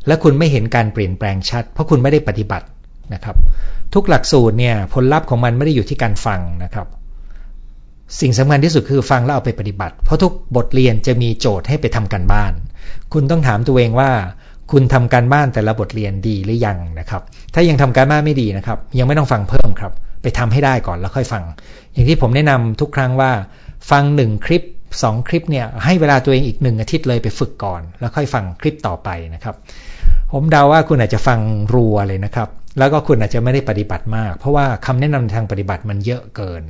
[0.06, 2.66] และคุณไม่เห็นการเปลี่ยนแปลงชัด เพราะคุณไม่ได้ปฏิบัติ
[3.14, 3.36] นะครับ
[3.94, 6.86] ทุกหลักสูตรเนี่ยผลลัพธ์ของมันไม่ได้อยู่ที่การฟังนะครับ
[8.20, 12.52] สิ่งสำคัญที่สุดคือฟังแล้วเอาไปปฏิบัติ เพราะทุกบทเรียนจะมีโจทย์ให้ไปทำการบ้าน
[13.12, 14.10] คุณต้องถามตัวเองว่า
[14.72, 17.22] คุณทำการบ้านแต่ละบทเรียนดีหรือยังนะครับ
[17.54, 19.92] ถ้ายังทำการบ้านไม่ดีนะครับ ยังไม่ต้องฟังเพิ่มครับ
[20.22, 21.42] ไปทำให้ได้ก่อนแล้วค่อยฟัง
[21.92, 23.30] อย่างที่ผมแนะนำทุกครั้งว่า
[23.90, 24.62] ฟังหนึ่งคลิป
[25.02, 29.54] สองคลิปเนี่ยให้เวลาตัวเองอีกหนึ่งอาทิตย์เลยไปฝึกก่อน แล้วค่อยฟังคลิปต่อไปนะครับ
[30.32, 31.38] ผมเดาว่าคุณอาจจะฟัง
[31.74, 32.48] รัวเลยนะครับ
[32.78, 36.62] แล้วก็คุณอาจจะไม่ได้ปฏิบัติมาก เพราะว่าคำแนะนำทางปฏิบัติมันเยอะเกิน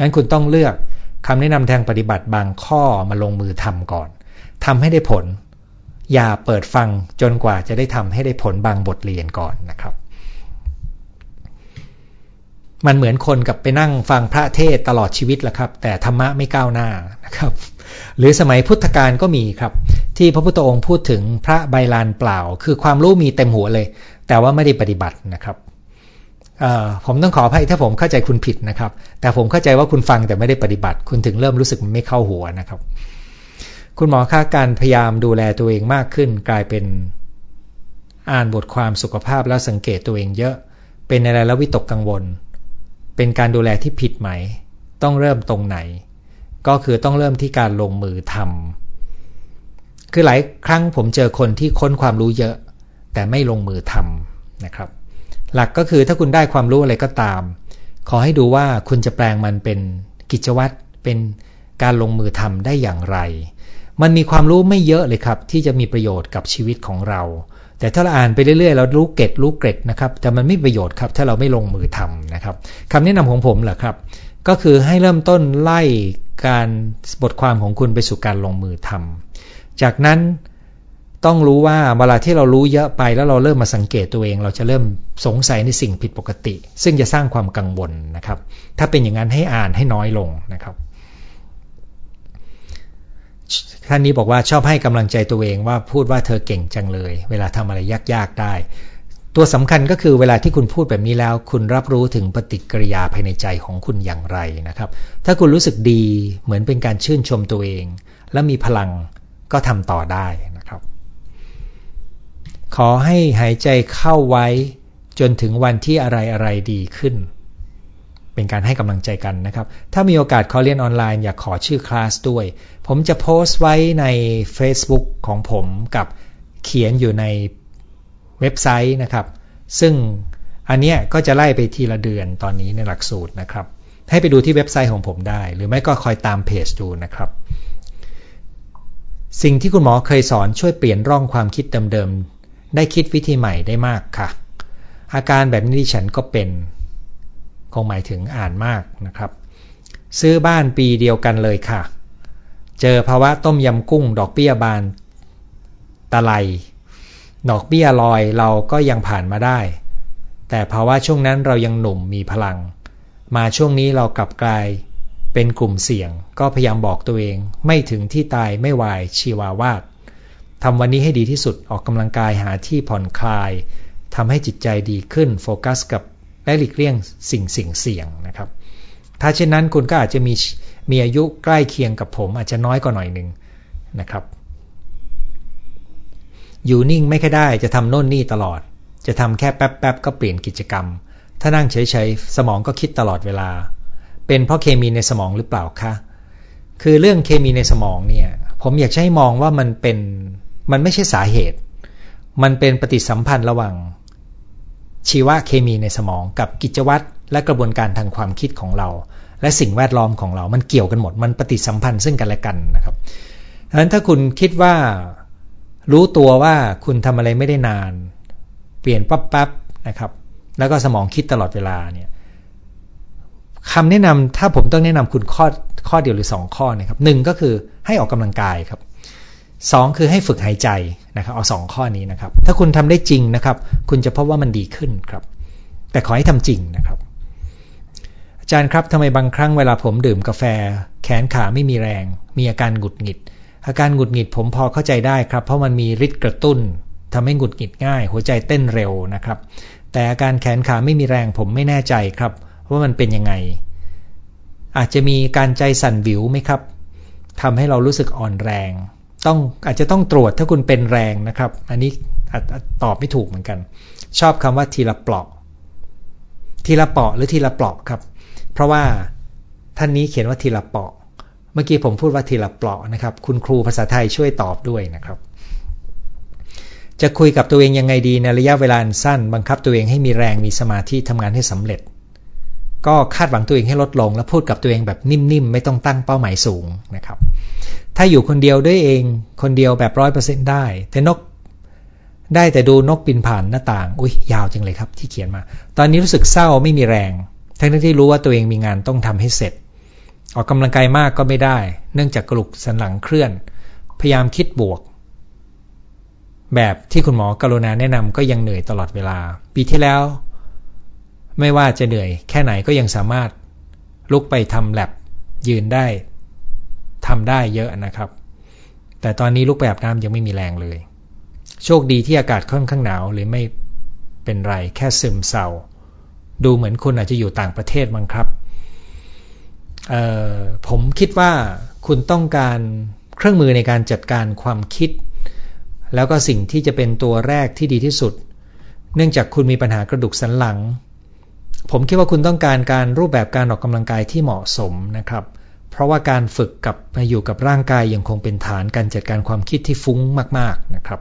[0.00, 0.74] งั้นคุณต้องเลือก
[1.26, 4.08] คำแนะนำทางปฏิบัติบางข้อมาลงมือทำก่อน
[4.64, 5.24] ทำให้ได้ผล
[6.12, 6.88] อย่าเปิดฟัง
[7.20, 9.94] จนกว่าจะได้ทำให้ได้ผลบางบทเรียนก่อนนะครับ
[12.86, 16.88] มันเหมือนคนกับไปนั่งฟังพระเทศตลอดชีวิตแหละครับ แต่ธรรมะไม่ก้าวหน้า
[17.24, 17.52] นะครับ
[18.18, 19.72] หรือสมัยพุทธกาลก็มีครับ
[20.18, 23.86] ที่พระพุทธองค์พูดถึงพระใบลานเปล่า คือความรู้มีเต็มหัวเลย
[24.28, 25.56] แต่ว่าไม่ได้ปฏิบัตินะครับ
[27.06, 28.90] ผมต้องขออภัยถ้าผมเข้าใจคุณผิดนะครับ
[29.20, 32.80] แต่ผมเข้าใจว่าคุณฟังแต่ไม่ได้ปฏิบัติ คุณถึงเริ่มรู้สึกมันไม่เข้าหัวนะครับ
[33.98, 36.84] คุณหมอค่าการพยายามดูแลตัวเองมากขึ้น กลายเป็น
[38.32, 40.54] อ่านบทความสุขภาพแล้วสังเกตตัวเองเยอะ
[41.08, 42.22] เป็นอะไรแล้ววิตกกังวล
[43.16, 44.28] เป็นการดูแลที่ผิดไหม
[45.02, 45.78] ต้องเริ่มตรงไหน
[46.66, 52.54] ก็คือต้องเริ่มที่การลงมือทำคือหลายครั้งผมเจอคนที่ค้นความรู้เยอะ
[53.12, 54.88] แต่ไม่ลงมือทำนะครับ
[55.54, 57.42] หลักก็คือถ้าคุณได้ความรู้อะไรก็ตาม
[58.08, 59.78] ขอให้ดูว่าคุณจะแปลงมันเป็น
[60.30, 60.74] กิจวัตร
[61.04, 61.18] เป็น
[61.82, 63.18] การลงมือทำได้อย่างไร
[64.02, 67.22] มันมีความรู้ไม่เยอะเลยครับ ที่จะมีประโยชน์กับชีวิตของเรา
[67.78, 72.54] แต่ถ้าเราอ่านไปเรื่อยๆเรารู้เก็ตรู้เกร็ดนะครับ แต่มันไม่ประโยชน์ครับ ถ้าเราไม่ลงมือทำนะครับ
[72.92, 73.96] คำแนะนำของผมเหรอครับ
[74.48, 75.80] ก็คือให้เริ่มต้นไล่
[76.46, 76.68] การ
[77.22, 80.20] บทความของคุณไปสู่การลงมือทำจากนั้น
[81.24, 84.82] ต้องรู้ว่าเวลาที่เรารู้เยอะไปแล้วเราเริ่มมาสังเกตตัวเอง เราจะเริ่ม
[85.26, 88.38] สงสัยในสิ่งผิดปกติ ซึ่งจะสร้างความกังวลนะครับ
[88.78, 90.74] ถ้าเป็นอย่างนั้นให้อ่านให้น้อยลงนะครับ
[93.88, 97.80] ท่านนี้บอกว่าชอบให้กำลังใจตัวเองว่าพูดว่าเธอเก่งจังเลย เวลาทำอะไร
[98.12, 98.54] ยากๆได้
[99.36, 104.38] ตัวสำคัญก็คือเวลาที่คุณพูดแบบนี้แล้ว คุณรับรู้ถึงปฏิกิริยาภายในใจของคุณอย่างไร
[104.68, 104.90] นะครับ
[105.24, 106.04] ถ้าคุณรู้สึกดี
[106.44, 107.84] เหมือนเป็นการชื่นชมตัวเอง
[108.32, 108.90] และมีพลัง
[109.52, 110.26] ก็ทำต่อได้
[110.58, 110.80] นะครับ
[112.76, 114.46] ขอให้หายใจเข้าไว้
[115.20, 117.14] จนถึงวันที่อะไรอะไรดีขึ้น
[118.34, 122.44] เป็นการให้กำลังใจกันนะครับ ถ้ามีโอกาสขอเรียนออนไลน์อยากขอชื่อคลาสด้วย
[122.86, 124.06] ผมจะโพสต์ไว้ใน
[124.58, 125.66] Facebook ของผม
[125.96, 126.06] กับ
[126.64, 127.24] เขียนอยู่ใน
[128.40, 129.26] เว็บไซต์นะครับ
[129.80, 129.94] ซึ่ง
[130.70, 133.66] อันนี้ก็จะไล่ไปทีละเดือนตอนนี้ในหลักสูตรนะครับ
[134.10, 137.30] ให้ไปดูที่เว็บไซต์ของผมได้ หรือไม่ก็คอยตามเพจดูนะครับ
[139.42, 144.28] สิ่งที่คุณหมอเคยสอนช่วยเปลี่ยนร่องความคิดเดิมๆได้คิดวิธีใหม่ได้มากค่ะ
[145.14, 146.48] อาการแบบนี้ฉันก็เป็น
[147.74, 149.30] คงหมายถึงอ่านมากนะครับ
[150.20, 151.82] ซื้อบ้านปีเดียวกันเลยค่ะ
[152.80, 154.82] เจอภาวะต้มยำกุ้ง ดอกเบี้ยบาน
[156.12, 156.32] ตะไล
[157.50, 159.60] ดอกเบี้ยลอยเราก็ยังผ่านมาได้
[160.48, 162.58] แต่ภาวะช่วงนั้นเรายังหนุ่มมีพลัง
[163.36, 164.66] มาช่วงนี้เรากลับกลาย
[165.34, 169.82] เป็นกลุ่มเสี่ยง ก็พยายามบอกตัวเอง ไม่ถึงที่ตายไม่วายชีวาวาด
[170.62, 173.52] ทำวันนี้ให้ดีที่สุดออกกำลังกายหาที่ผ่อนคลาย
[174.14, 176.02] ทำให้จิตใจดีขึ้นโฟกัสกับ
[176.44, 176.94] และหลีกเลี่ยง
[177.30, 178.48] สิ่งสิ่งเสี่ยงนะครับ
[179.20, 180.34] ถ้าเช่นนั้นคุณก็อาจจะมี
[180.90, 183.28] มีอายุใกล้เคียงกับผมอาจจะน้อยกว่าหน่อยหนึ่ง
[184.00, 184.24] นะครับ
[186.66, 188.60] อยู่นิ่งไม่ค่อยได้จะทำโน่นนี่ตลอด
[189.06, 190.86] จะทำแค่แป๊บๆก็เปลี่ยนกิจกรรม
[191.40, 191.76] ถ้านั่งเฉ
[192.06, 193.50] ยๆสมองก็คิดตลอดเวลา
[194.26, 195.92] เป็นเพราะเคมีในสมองหรือเปล่าคะ
[196.82, 198.28] คือเรื่องเคมีในสมองเนี่ย
[198.62, 199.98] ผมอยากให้มองว่ามันเป็น
[200.72, 201.58] มันไม่ใช่สาเหตุ
[202.42, 203.74] มันเป็นปฏิสัมพันธ์ระหว่าง
[205.08, 208.88] ชีวเคมีในสมองกับกิจวัตรและกระบวนการทางความคิดของเรา
[209.42, 212.94] และสิ่งแวดล้อมของเรา มันเกี่ยวกันหมด มันปฏิสัมพันธ์ซึ่งกันและกันนะครับ
[213.70, 214.74] ดังนั้นถ้าคุณคิดว่า
[215.92, 217.92] รู้ตัวว่าคุณทำอะไรไม่ได้นาน
[218.80, 219.48] เปลี่ยนปั๊บปั๊บ
[219.88, 220.10] นะครับ
[220.58, 222.08] แล้วก็สมองคิดตลอดเวลาเนี่ย
[223.72, 225.46] คำแนะนำถ้าผมต้องแนะนำคุณข้อ
[225.88, 227.54] ข้อเดียวหรือ 2 ข้อนะครับหนึ่งก็คือ
[227.86, 228.80] ให้ออกกำลังกายครับ
[229.72, 230.68] สองคือให้ฝึกหายใจ
[231.16, 233.56] นะครับเอาสองข้อนี้นะครับ ถ้าคุณทำได้จริงนะครับ
[233.90, 235.22] คุณจะพบว่ามันดีขึ้นครับ
[235.92, 236.98] แต่ขอให้ทำจริงนะครับ
[238.40, 240.42] อาจารย์ครับทำไมบางครั้งเวลาผมดื่มกาแฟ
[241.04, 242.04] แขนขาไม่มีแรง
[242.38, 243.18] มีอาการหงุดหงิด
[243.66, 246.58] อาการหงุดหงิดผมพอเข้าใจได้ครับ เพราะมันมีฤทธิ์กระตุ้น
[247.14, 249.38] ทำให้หงุดหงิดง่าย หัวใจเต้นเร็วนะครับ
[249.92, 252.32] แต่อาการแขนขาไม่มีแรงผมไม่แน่ใจครับ
[252.68, 253.32] ว่ามันเป็นยังไง
[254.78, 256.60] อาจจะมีการใจสั่นวิวไหมครับ
[257.42, 258.72] ทำให้เรารู้สึกอ่อนแรง
[259.26, 261.90] ต้องอาจจะต้องตรวจถ้าคุณเป็นแรงนะครับ อันนี้
[262.82, 263.58] ตอบไม่ถูกเหมือนกัน
[264.20, 265.26] ชอบคำว่าทีละปลอก
[266.66, 268.00] ทีละเปาะหรือทีละปลอกครับ
[268.52, 268.82] เพราะว่า
[269.78, 270.92] ท่านนี้เขียนว่าทีละเปาะ
[271.52, 275.18] เมื่อกี้ผมพูดว่าทีละเปลาะนะครับ คุณครูภาษาไทยช่วยตอบด้วยนะครับ
[277.02, 281.80] จะคุยกับตัวเองยังไงดีในระยะเวลาสั้น บังคับตัวเองให้มีแรงมีสมาธิทำงานให้สำเร็จ
[282.86, 286.64] ก็คาดหวังตัวเองให้ลดลง แล้วพูดกับตัวเองแบบนิ่มๆ ไม่ต้องตั้งเป้าหมายสูง
[286.96, 287.18] นะครับ
[287.96, 289.02] ถ้าอยู่คนเดียวด้วยเอง
[289.42, 291.18] คนเดียวแบบร้อยเปอร์เซ็นได้ แต่นก
[292.34, 295.42] ได้แต่ดูนกบินผ่านหน้าต่าง อุ้ยยาวจังเลยครับที่เขียนมา
[295.78, 297.12] ตอนนี้รู้สึกเศร้าไม่มีแรง
[297.58, 299.52] ทั้งที่รู้ว่าตัวเองมีงานต้องทำให้เสร็จ
[300.34, 301.58] ออกกำลังกายมากก็ไม่ได้
[301.94, 303.30] เนื่องจากกระดูกสันหลังเคลื่อน
[304.00, 304.80] พยายามคิดบวก
[306.54, 309.18] แบบที่คุณหมอกรุณาแนะนำก็ยังเหนื่อยตลอดเวลา
[309.54, 310.00] ปีที่แล้ว
[311.40, 313.30] ไม่ว่าจะเหนื่อยแค่ไหนก็ยังสามารถ
[314.12, 314.90] ลุกไปทำแลบ
[315.48, 315.86] ยืนได้
[317.06, 318.10] ทำได้เยอะนะครับ
[319.00, 320.78] แต่ตอนนี้ลุกแบบน้ำยังไม่มีแรงเลย
[321.64, 323.42] โชคดีที่อากาศค่อนข้างหนาวหรือไม่
[324.24, 325.46] เป็นไรแค่ซึมเศร้า
[326.44, 328.26] ดูเหมือนคุณอาจจะอยู่ต่างประเทศมั้งครับ
[330.68, 331.32] ผมคิดว่า
[331.86, 332.58] คุณต้องการ
[333.16, 334.90] เครื่องมือในการจัดการความคิด
[335.94, 338.12] แล้วก็สิ่งที่จะเป็นตัวแรกที่ดีที่สุด
[338.96, 340.58] เนื่องจากคุณมีปัญหากระดูกสันหลัง
[341.70, 345.24] ผมคิดว่าคุณต้องการการรูปแบบการออกกำลังกายที่เหมาะสมนะครับ
[345.70, 349.98] เพราะว่าการฝึกกับมาอยู่กับร่างกายยังคงเป็นฐานการจัดการความคิดที่ฟุ้ง
[350.38, 351.00] มาก ๆนะครับ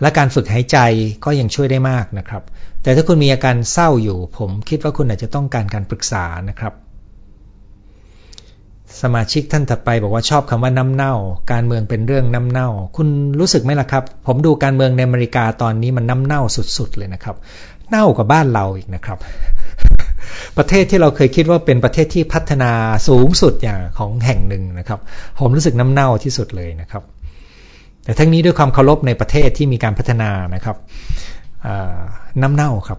[0.00, 0.78] และการฝึกหายใจ
[1.24, 2.42] ก็ยังช่วยได้มากนะครับ
[2.82, 6.72] แต่ถ้าคุณมีอาการเศร้าอยู่ ผมคิดว่าคุณอาจจะต้องการการปรึกษานะครับ
[9.00, 11.14] สมาชิกท่านถัดไปบอกว่าชอบคำว่าน้ำเน่า
[11.52, 13.08] การเมืองเป็นเรื่องน้ำเน่า คุณ
[13.40, 16.40] รู้สึกไหมล่ะครับ ผมดูการเมืองในอเมริกาตอนนี้มันน้ำเน่า
[16.78, 17.36] สุดๆเลยนะครับ
[17.88, 19.18] เน่ากว่าบ้านเราอีกนะครับ
[20.58, 22.70] ประเทศที่เราเคยคิดว่าเป็นประเทศที่พัฒนา
[23.08, 25.00] สูงสุดอย่างของแห่งหนึ่งนะครับ
[25.40, 27.02] ผมรู้สึกน้ำเน่าที่สุดเลยนะครับ
[28.04, 30.76] แต่ทั้งนี้ด้วยความเคารพในประเทศที่มีการพัฒนานะครับ
[32.42, 32.98] น้ำเน่าครับ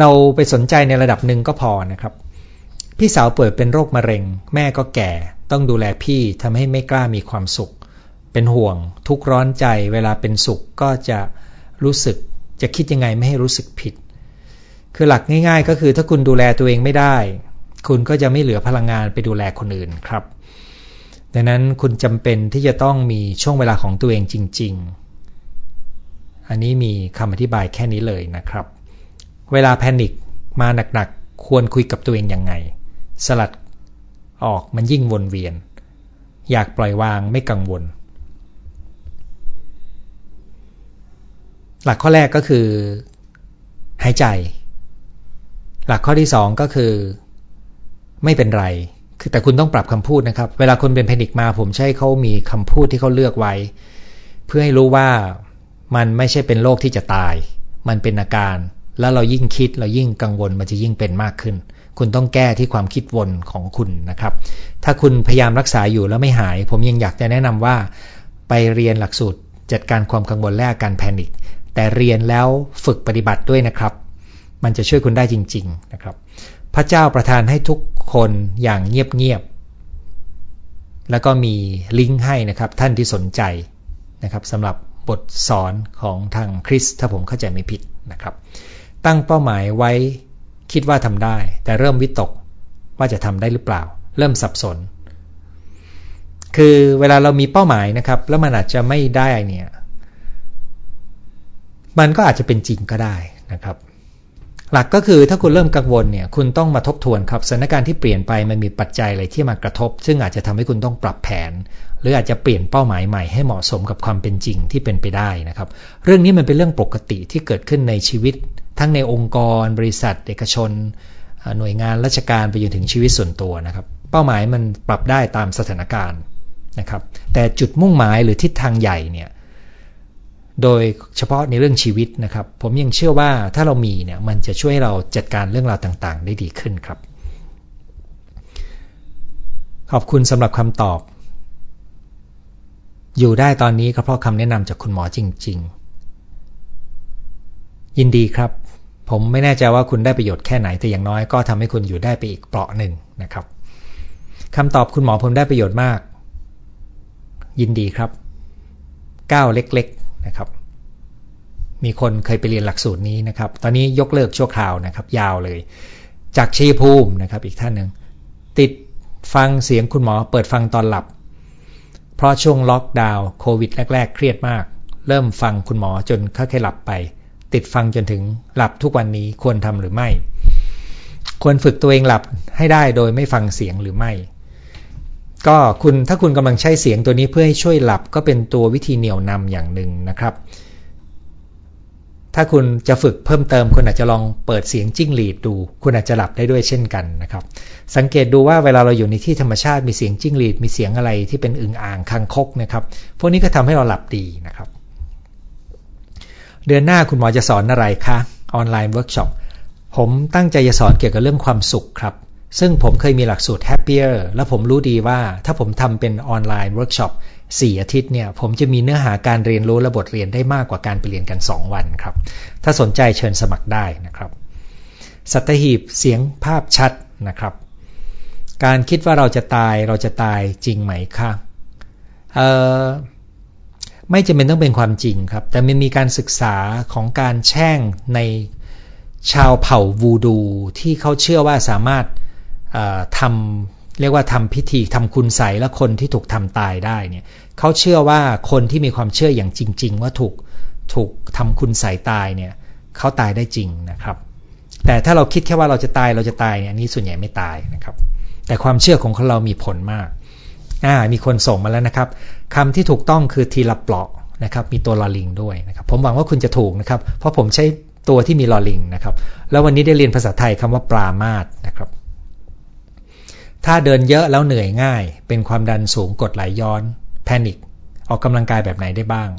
[0.00, 2.12] เราไปสนใจในระดับหนึ่งก็พอนะครับ
[2.98, 4.22] พี่สาวป่วยเป็นโรคมะเร็ง
[4.54, 5.10] แม่ก็แก่
[5.50, 7.72] ต้องดูแลพี่ทำให้ไม่กล้ามีความสุข
[8.32, 8.76] เป็นห่วง
[9.08, 11.18] ทุกร้อนใจเวลาเป็นสุขก็จะ
[11.84, 12.16] รู้สึก
[12.60, 13.94] จะคิดยังไงไม่ให้รู้สึกผิด
[14.96, 17.16] คือหลักง่าย ๆ ก็คือถ้าคุณดูแลตัวเองไม่ได้
[17.88, 20.22] คุณก็จะไม่เหลือพลังงานไปดูแลคนอื่นครับ
[21.34, 24.74] ดังนั้นคุณจำเป็นที่จะต้องมีช่วงเวลาของตัวเองจริง
[25.60, 28.66] ๆ อันนี้มีคำอธิบายแค่นี้เลยนะครับ
[29.52, 30.12] เวลาแพนิค
[30.60, 32.52] มาหนักๆควรคุยกับตัวเองยังไง
[33.26, 33.50] สลัด
[34.44, 35.54] ออกมันยิ่งวนเวียน
[36.50, 37.82] อยากปล่อยวางไม่กังวล
[41.84, 42.66] หลักข้อแรกก็คือ
[44.04, 44.24] หายใจ
[45.88, 46.92] หลักข้อที่สองก็คือ
[48.24, 48.64] ไม่เป็นไร
[49.20, 53.54] คือแต่คุณต้องปรับคำพูดนะครับ เวลาคนเป็นแพนิคมาผมใช้เขามีคำพูดที่เขาเลือกไว้
[54.46, 55.08] เพื่อให้รู้ว่า
[55.96, 57.34] มันไม่ใช่เป็นโรคที่จะตาย
[57.88, 58.56] มันเป็นอาการ
[59.00, 61.56] แล้วเรายิ่งคิดเรายิ่งกังวลมันจะยิ่งเป็นมากขึ้น
[61.98, 64.32] คุณต้องแก้ที่ความคิดวนของคุณนะครับ
[64.84, 67.76] ถ้าคุณพยายามรักษาอยู่แล้วไม่หาย ผมยังอยากจะแนะนำว่า
[68.48, 69.38] ไปเรียนหลักสูตร
[69.72, 71.30] จัดการความกังวลและอาการแพนิค
[71.74, 72.48] แต่เรียนแล้ว
[72.84, 73.92] ฝึกปฏิบัติด้วยนะครับ
[74.64, 76.14] มันจะช่วยคุณได้จริง ๆนะครับ
[76.74, 77.78] พระเจ้าประทานให้ทุก
[78.12, 78.30] คน
[78.62, 81.54] อย่างเงียบๆแล้วก็มี
[81.98, 83.42] ลิงก์ให้นะครับ ท่านที่สนใจ
[84.24, 84.76] นะครับสำหรับ
[85.08, 87.80] บทสอนของทางคริสถ้าผมเข้าใจไม่ผิด
[88.12, 88.34] นะครับ
[89.06, 89.92] ตั้งเป้าหมายไว้
[90.72, 92.30] คิดว่าทำได้ แต่เริ่มวิตก
[92.98, 93.82] ว่าจะทำได้หรือเปล่า
[94.18, 94.76] เริ่มสับสน
[96.56, 99.68] คือเวลาเรามีเป้าหมายนะครับ แล้วมันอาจจะไม่ได้เนี่ย
[101.98, 103.16] มันก็อาจจะเป็นจริงก็ได้
[103.52, 103.76] นะครับ
[104.72, 111.52] หลักก็คือถ้าคุณเริ่มกังวลเนี่ย คุณต้องมาทบทวนครับสถานการณ์ที่เปลี่ยนไปมันมีปัจจัยอะไรที่มากระทบ ซึ่งอาจจะทำให้คุณต้องปรับแผน
[112.00, 115.68] หรืออาจจะเปลี่ยนเป้าหมายใหม่ให้เหมาะสมกับความเป็นจริงที่เป็นไปได้นะครับ
[116.04, 118.34] เรื่องนี้มันเป็นเรื่องปกติที่เกิดขึ้นในชีวิต
[118.78, 120.70] ทั้งในองค์กร บริษัท เอกชน
[121.58, 126.20] หน่วยงานราชการไปจนถึงชีวิตส่วนตัวนะครับ เป้าหมายมันปรับได้ตามสถานการณ์
[126.80, 127.02] นะครับ
[127.32, 129.28] แต่จุดมุ่งหมายหรือทิศทางใหญ่เนี่ย
[130.62, 130.82] โดย
[131.16, 136.98] เฉพาะในเรื่องชีวิตนะครับ ผมยังเชื่อว่าถ้าเรามีเนี่ยมันจะช่วยเราจัดการเรื่องราวต่างๆ ได้ดีขึ้นครับ
[139.92, 141.00] ขอบคุณสำหรับคำตอบ
[143.18, 145.58] อยู่ได้ตอนนี้ก็เพราะคำแนะนำจากคุณหมอจริง
[147.02, 148.50] ๆ ยินดีครับ
[149.14, 152.92] ผมไม่แน่ใจว่าคุณได้ประโยชน์แค่ไหนแต่อย่างน้อยก็ทำให้คุณอยู่ได้ไปอีกเปราะหนึ่ง
[153.22, 153.44] นะครับ
[154.56, 155.98] คำตอบคุณหมอผมได้ประโยชน์มาก
[157.60, 158.10] ยินดีครับ
[159.32, 160.48] ก้าวเล็ก ๆนะครับ
[161.84, 165.58] มีคนเคยไปเรียนหลักสูตรนี้นะครับ ตอนนี้ยกเลิกชั่วคราวนะครับ ยาวเลย
[166.36, 167.88] จากชีภูมินะครับ อีกท่านหนึ่ง
[168.58, 168.70] ติด
[169.34, 171.04] ฟังเสียงคุณหมอเปิดฟังตอนหลับ
[172.16, 174.64] เพราะช่วงล็อกดาวน์โควิดแรก ๆ เครียดมาก
[175.08, 176.92] เริ่มฟังคุณหมอจนค่อยๆหลับไป
[177.54, 178.22] ติดฟังจนถึง
[178.56, 180.08] หลับทุกวันนี้ควรทำหรือไม่
[181.42, 182.22] ควรฝึกตัวเองหลับ
[182.56, 184.12] ให้ได้โดยไม่ฟังเสียงหรือไม่
[185.46, 190.34] ก็คุณถ้าคุณกำลังใช้เสียงตัวนี้เพื่อให้ช่วยหลับก็เป็นตัววิธีเหนี่ยวนำอย่างหนึ่งนะครับ
[192.34, 197.42] ถ้าคุณจะฝึกเพิ่มเติมคุณอาจจะลองเปิดเสียงจิ้งหรีดดู คุณอาจจะหลับได้ด้วยเช่นกันนะครับ
[197.96, 202.82] สังเกตดูว่าเวลาเราอยู่ในที่ธรรมชาติมีเสียงจิ้งหรีดมีเสียงอะไรที่เป็นอึงอ่างคังคกนะครับ
[203.18, 204.68] พวกนี้ก็ทำให้เราหลับดีนะครับ
[206.66, 208.18] เดือนหน้าคุณหมอจะสอนอะไรคะ
[208.54, 209.30] ออนไลน์เวิร์กช็อป
[209.96, 212.14] ผมตั้งใจจะสอนเกี่ยวกับเรื่องความสุขครับ
[212.58, 217.12] ซึ่งผมเคยมีหลักสูตร Happier และผมรู้ดีว่าถ้าผมทำเป็นออนไลน์เวิร์กช็อป
[217.46, 222.14] 4อาทิตย์เนี่ยผมจะมีเนื้อหาการเรียนรู้และบทเรียนได้มากกว่าการไปเรียนกัน 2 วันครับ
[222.64, 224.30] ถ้าสนใจเชิญสมัครได้นะครับ
[225.32, 226.92] สัตหีบเสียงภาพชัด
[227.28, 227.54] นะครับ
[228.64, 231.30] การคิดว่าเราจะตายเราจะตายจริงไหมคะ
[232.34, 232.48] เอ่
[232.82, 232.84] อ
[234.12, 236.54] ไม่จำเป็นต้องเป็นความจริงครับ แต่มันมีการศึกษา
[236.92, 237.78] ของการแช่ง
[238.14, 238.20] ใน
[239.32, 240.38] ชาวเผ่าวูดู
[240.78, 242.04] ที่เขาเชื่อว่าสามารถ
[243.18, 247.24] ทำเรียกว่าทำพิธีทำคุณใสและคนที่ถูกทำตายได้เนี่ย
[247.58, 250.34] เขาเชื่อว่าคนที่มีความเชื่ออย่างจริง ๆ ว่าถูก
[250.94, 252.52] ถูกทำคุณใสตายเนี่ย
[252.96, 254.16] เขาตายได้จริงนะครับ
[254.86, 257.94] แต่ถ้าเราคิดแค่ว่าเราจะตายเราจะตายเนี่ยนี่ส่วนใหญ่ไม่ตายนะครับ
[258.46, 260.08] แต่ความเชื่อของเรามีผลมาก
[260.84, 262.08] อ่ามีคนส่งมาแล้วนะครับ
[262.54, 264.08] คำที่ถูกต้องคือทีละเปลาะ
[264.44, 267.64] นะครับมีตัวลอลิงด้วยนะครับผมหวังว่าคุณจะถูกนะครับ เพราะผมใช้
[268.08, 269.14] ตัวที่มีลอลิงนะครับ
[269.50, 271.88] แล้ววันนี้ได้เรียนภาษาไทยคำว่าปรามาสนะครับ
[273.66, 276.82] ถ้าเดินเยอะแล้วเหนื่อยง่าย เป็นความดันสูงกดไหลย้อน
[277.24, 277.56] แพนิค
[278.08, 279.30] ออกกำลังกายแบบไหนได้บ้าง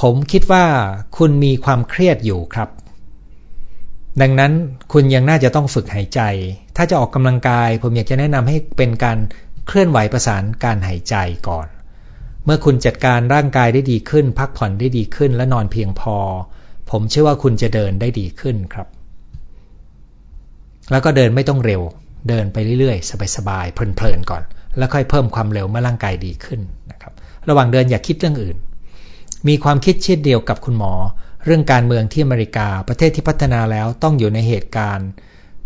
[0.00, 0.64] ผมคิดว่า
[1.16, 2.68] คุณมีความเครียดอยู่ครับ
[4.20, 4.52] ดังนั้น
[4.92, 6.20] คุณยังน่าจะต้องฝึกหายใจ
[6.76, 9.18] ถ้าจะออกกำลังกาย ผมอยากจะแนะนำให้เป็นการ
[9.66, 11.14] เคลื่อนไหวประสานการหายใจ
[11.48, 11.66] ก่อน
[12.44, 16.16] เมื่อคุณจัดการร่างกายได้ดีขึ้น พักผ่อนได้ดีขึ้น และนอนเพียงพอ
[16.90, 18.88] ผมเชื่อว่าคุณจะเดินได้ดีขึ้นครับ
[20.90, 21.82] แล้วก็เดินไม่ต้องเร็ว
[22.28, 24.42] เดินไปเรื่อยๆ สบายๆ เพลินๆ ก่อน
[24.78, 26.60] แล้วค่อยเพิ่มความเร็วเมื่อร่างกายดีขึ้น
[26.90, 27.12] นะครับ
[27.48, 28.56] ระหว่างเดินอย่าคิดเรื่องอื่น
[29.48, 30.92] มีความคิดเช่นเดียวกับคุณหมอ
[31.44, 35.08] เรื่องการเมืองที่อเมริกา ประเทศที่พัฒนาแล้วต้องอยู่ในเหตุการณ์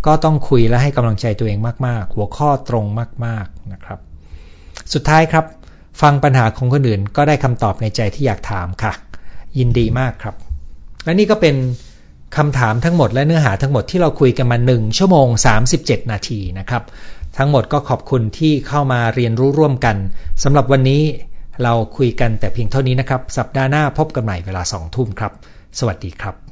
[0.07, 2.85] ก็ต้องคุยและให้กำลังใจตัวเองมาก ๆ หัวข้อตรง
[3.27, 3.99] มาก ๆนะครับ
[4.93, 5.45] สุดท้ายครับ
[6.03, 8.93] ฟังปัญหาของคนอื่นก็ได้คำตอบในใจที่อยากถามค่ะ
[9.59, 10.35] ยินดีมากครับ
[11.05, 11.57] และนี่ก็เป็น
[12.37, 15.29] คำถามทั้งหมดและเนื้อหาทั้งหมดที่เราคุยกันมา 1 ชั่วโมง
[15.69, 16.83] 37 นาทีนะครับ
[17.39, 19.97] ทั้งหมดก็ขอบคุณที่เข้ามาเรียนรู้ร่วมกัน
[20.43, 21.03] สำหรับวันนี้
[21.63, 25.33] เราคุยกันแต่เพียงเท่านี้นะครับ สัปดาห์หน้าพบกันใหม่เวลา2ทุ่มครับ
[25.79, 26.48] สวัสดีครับ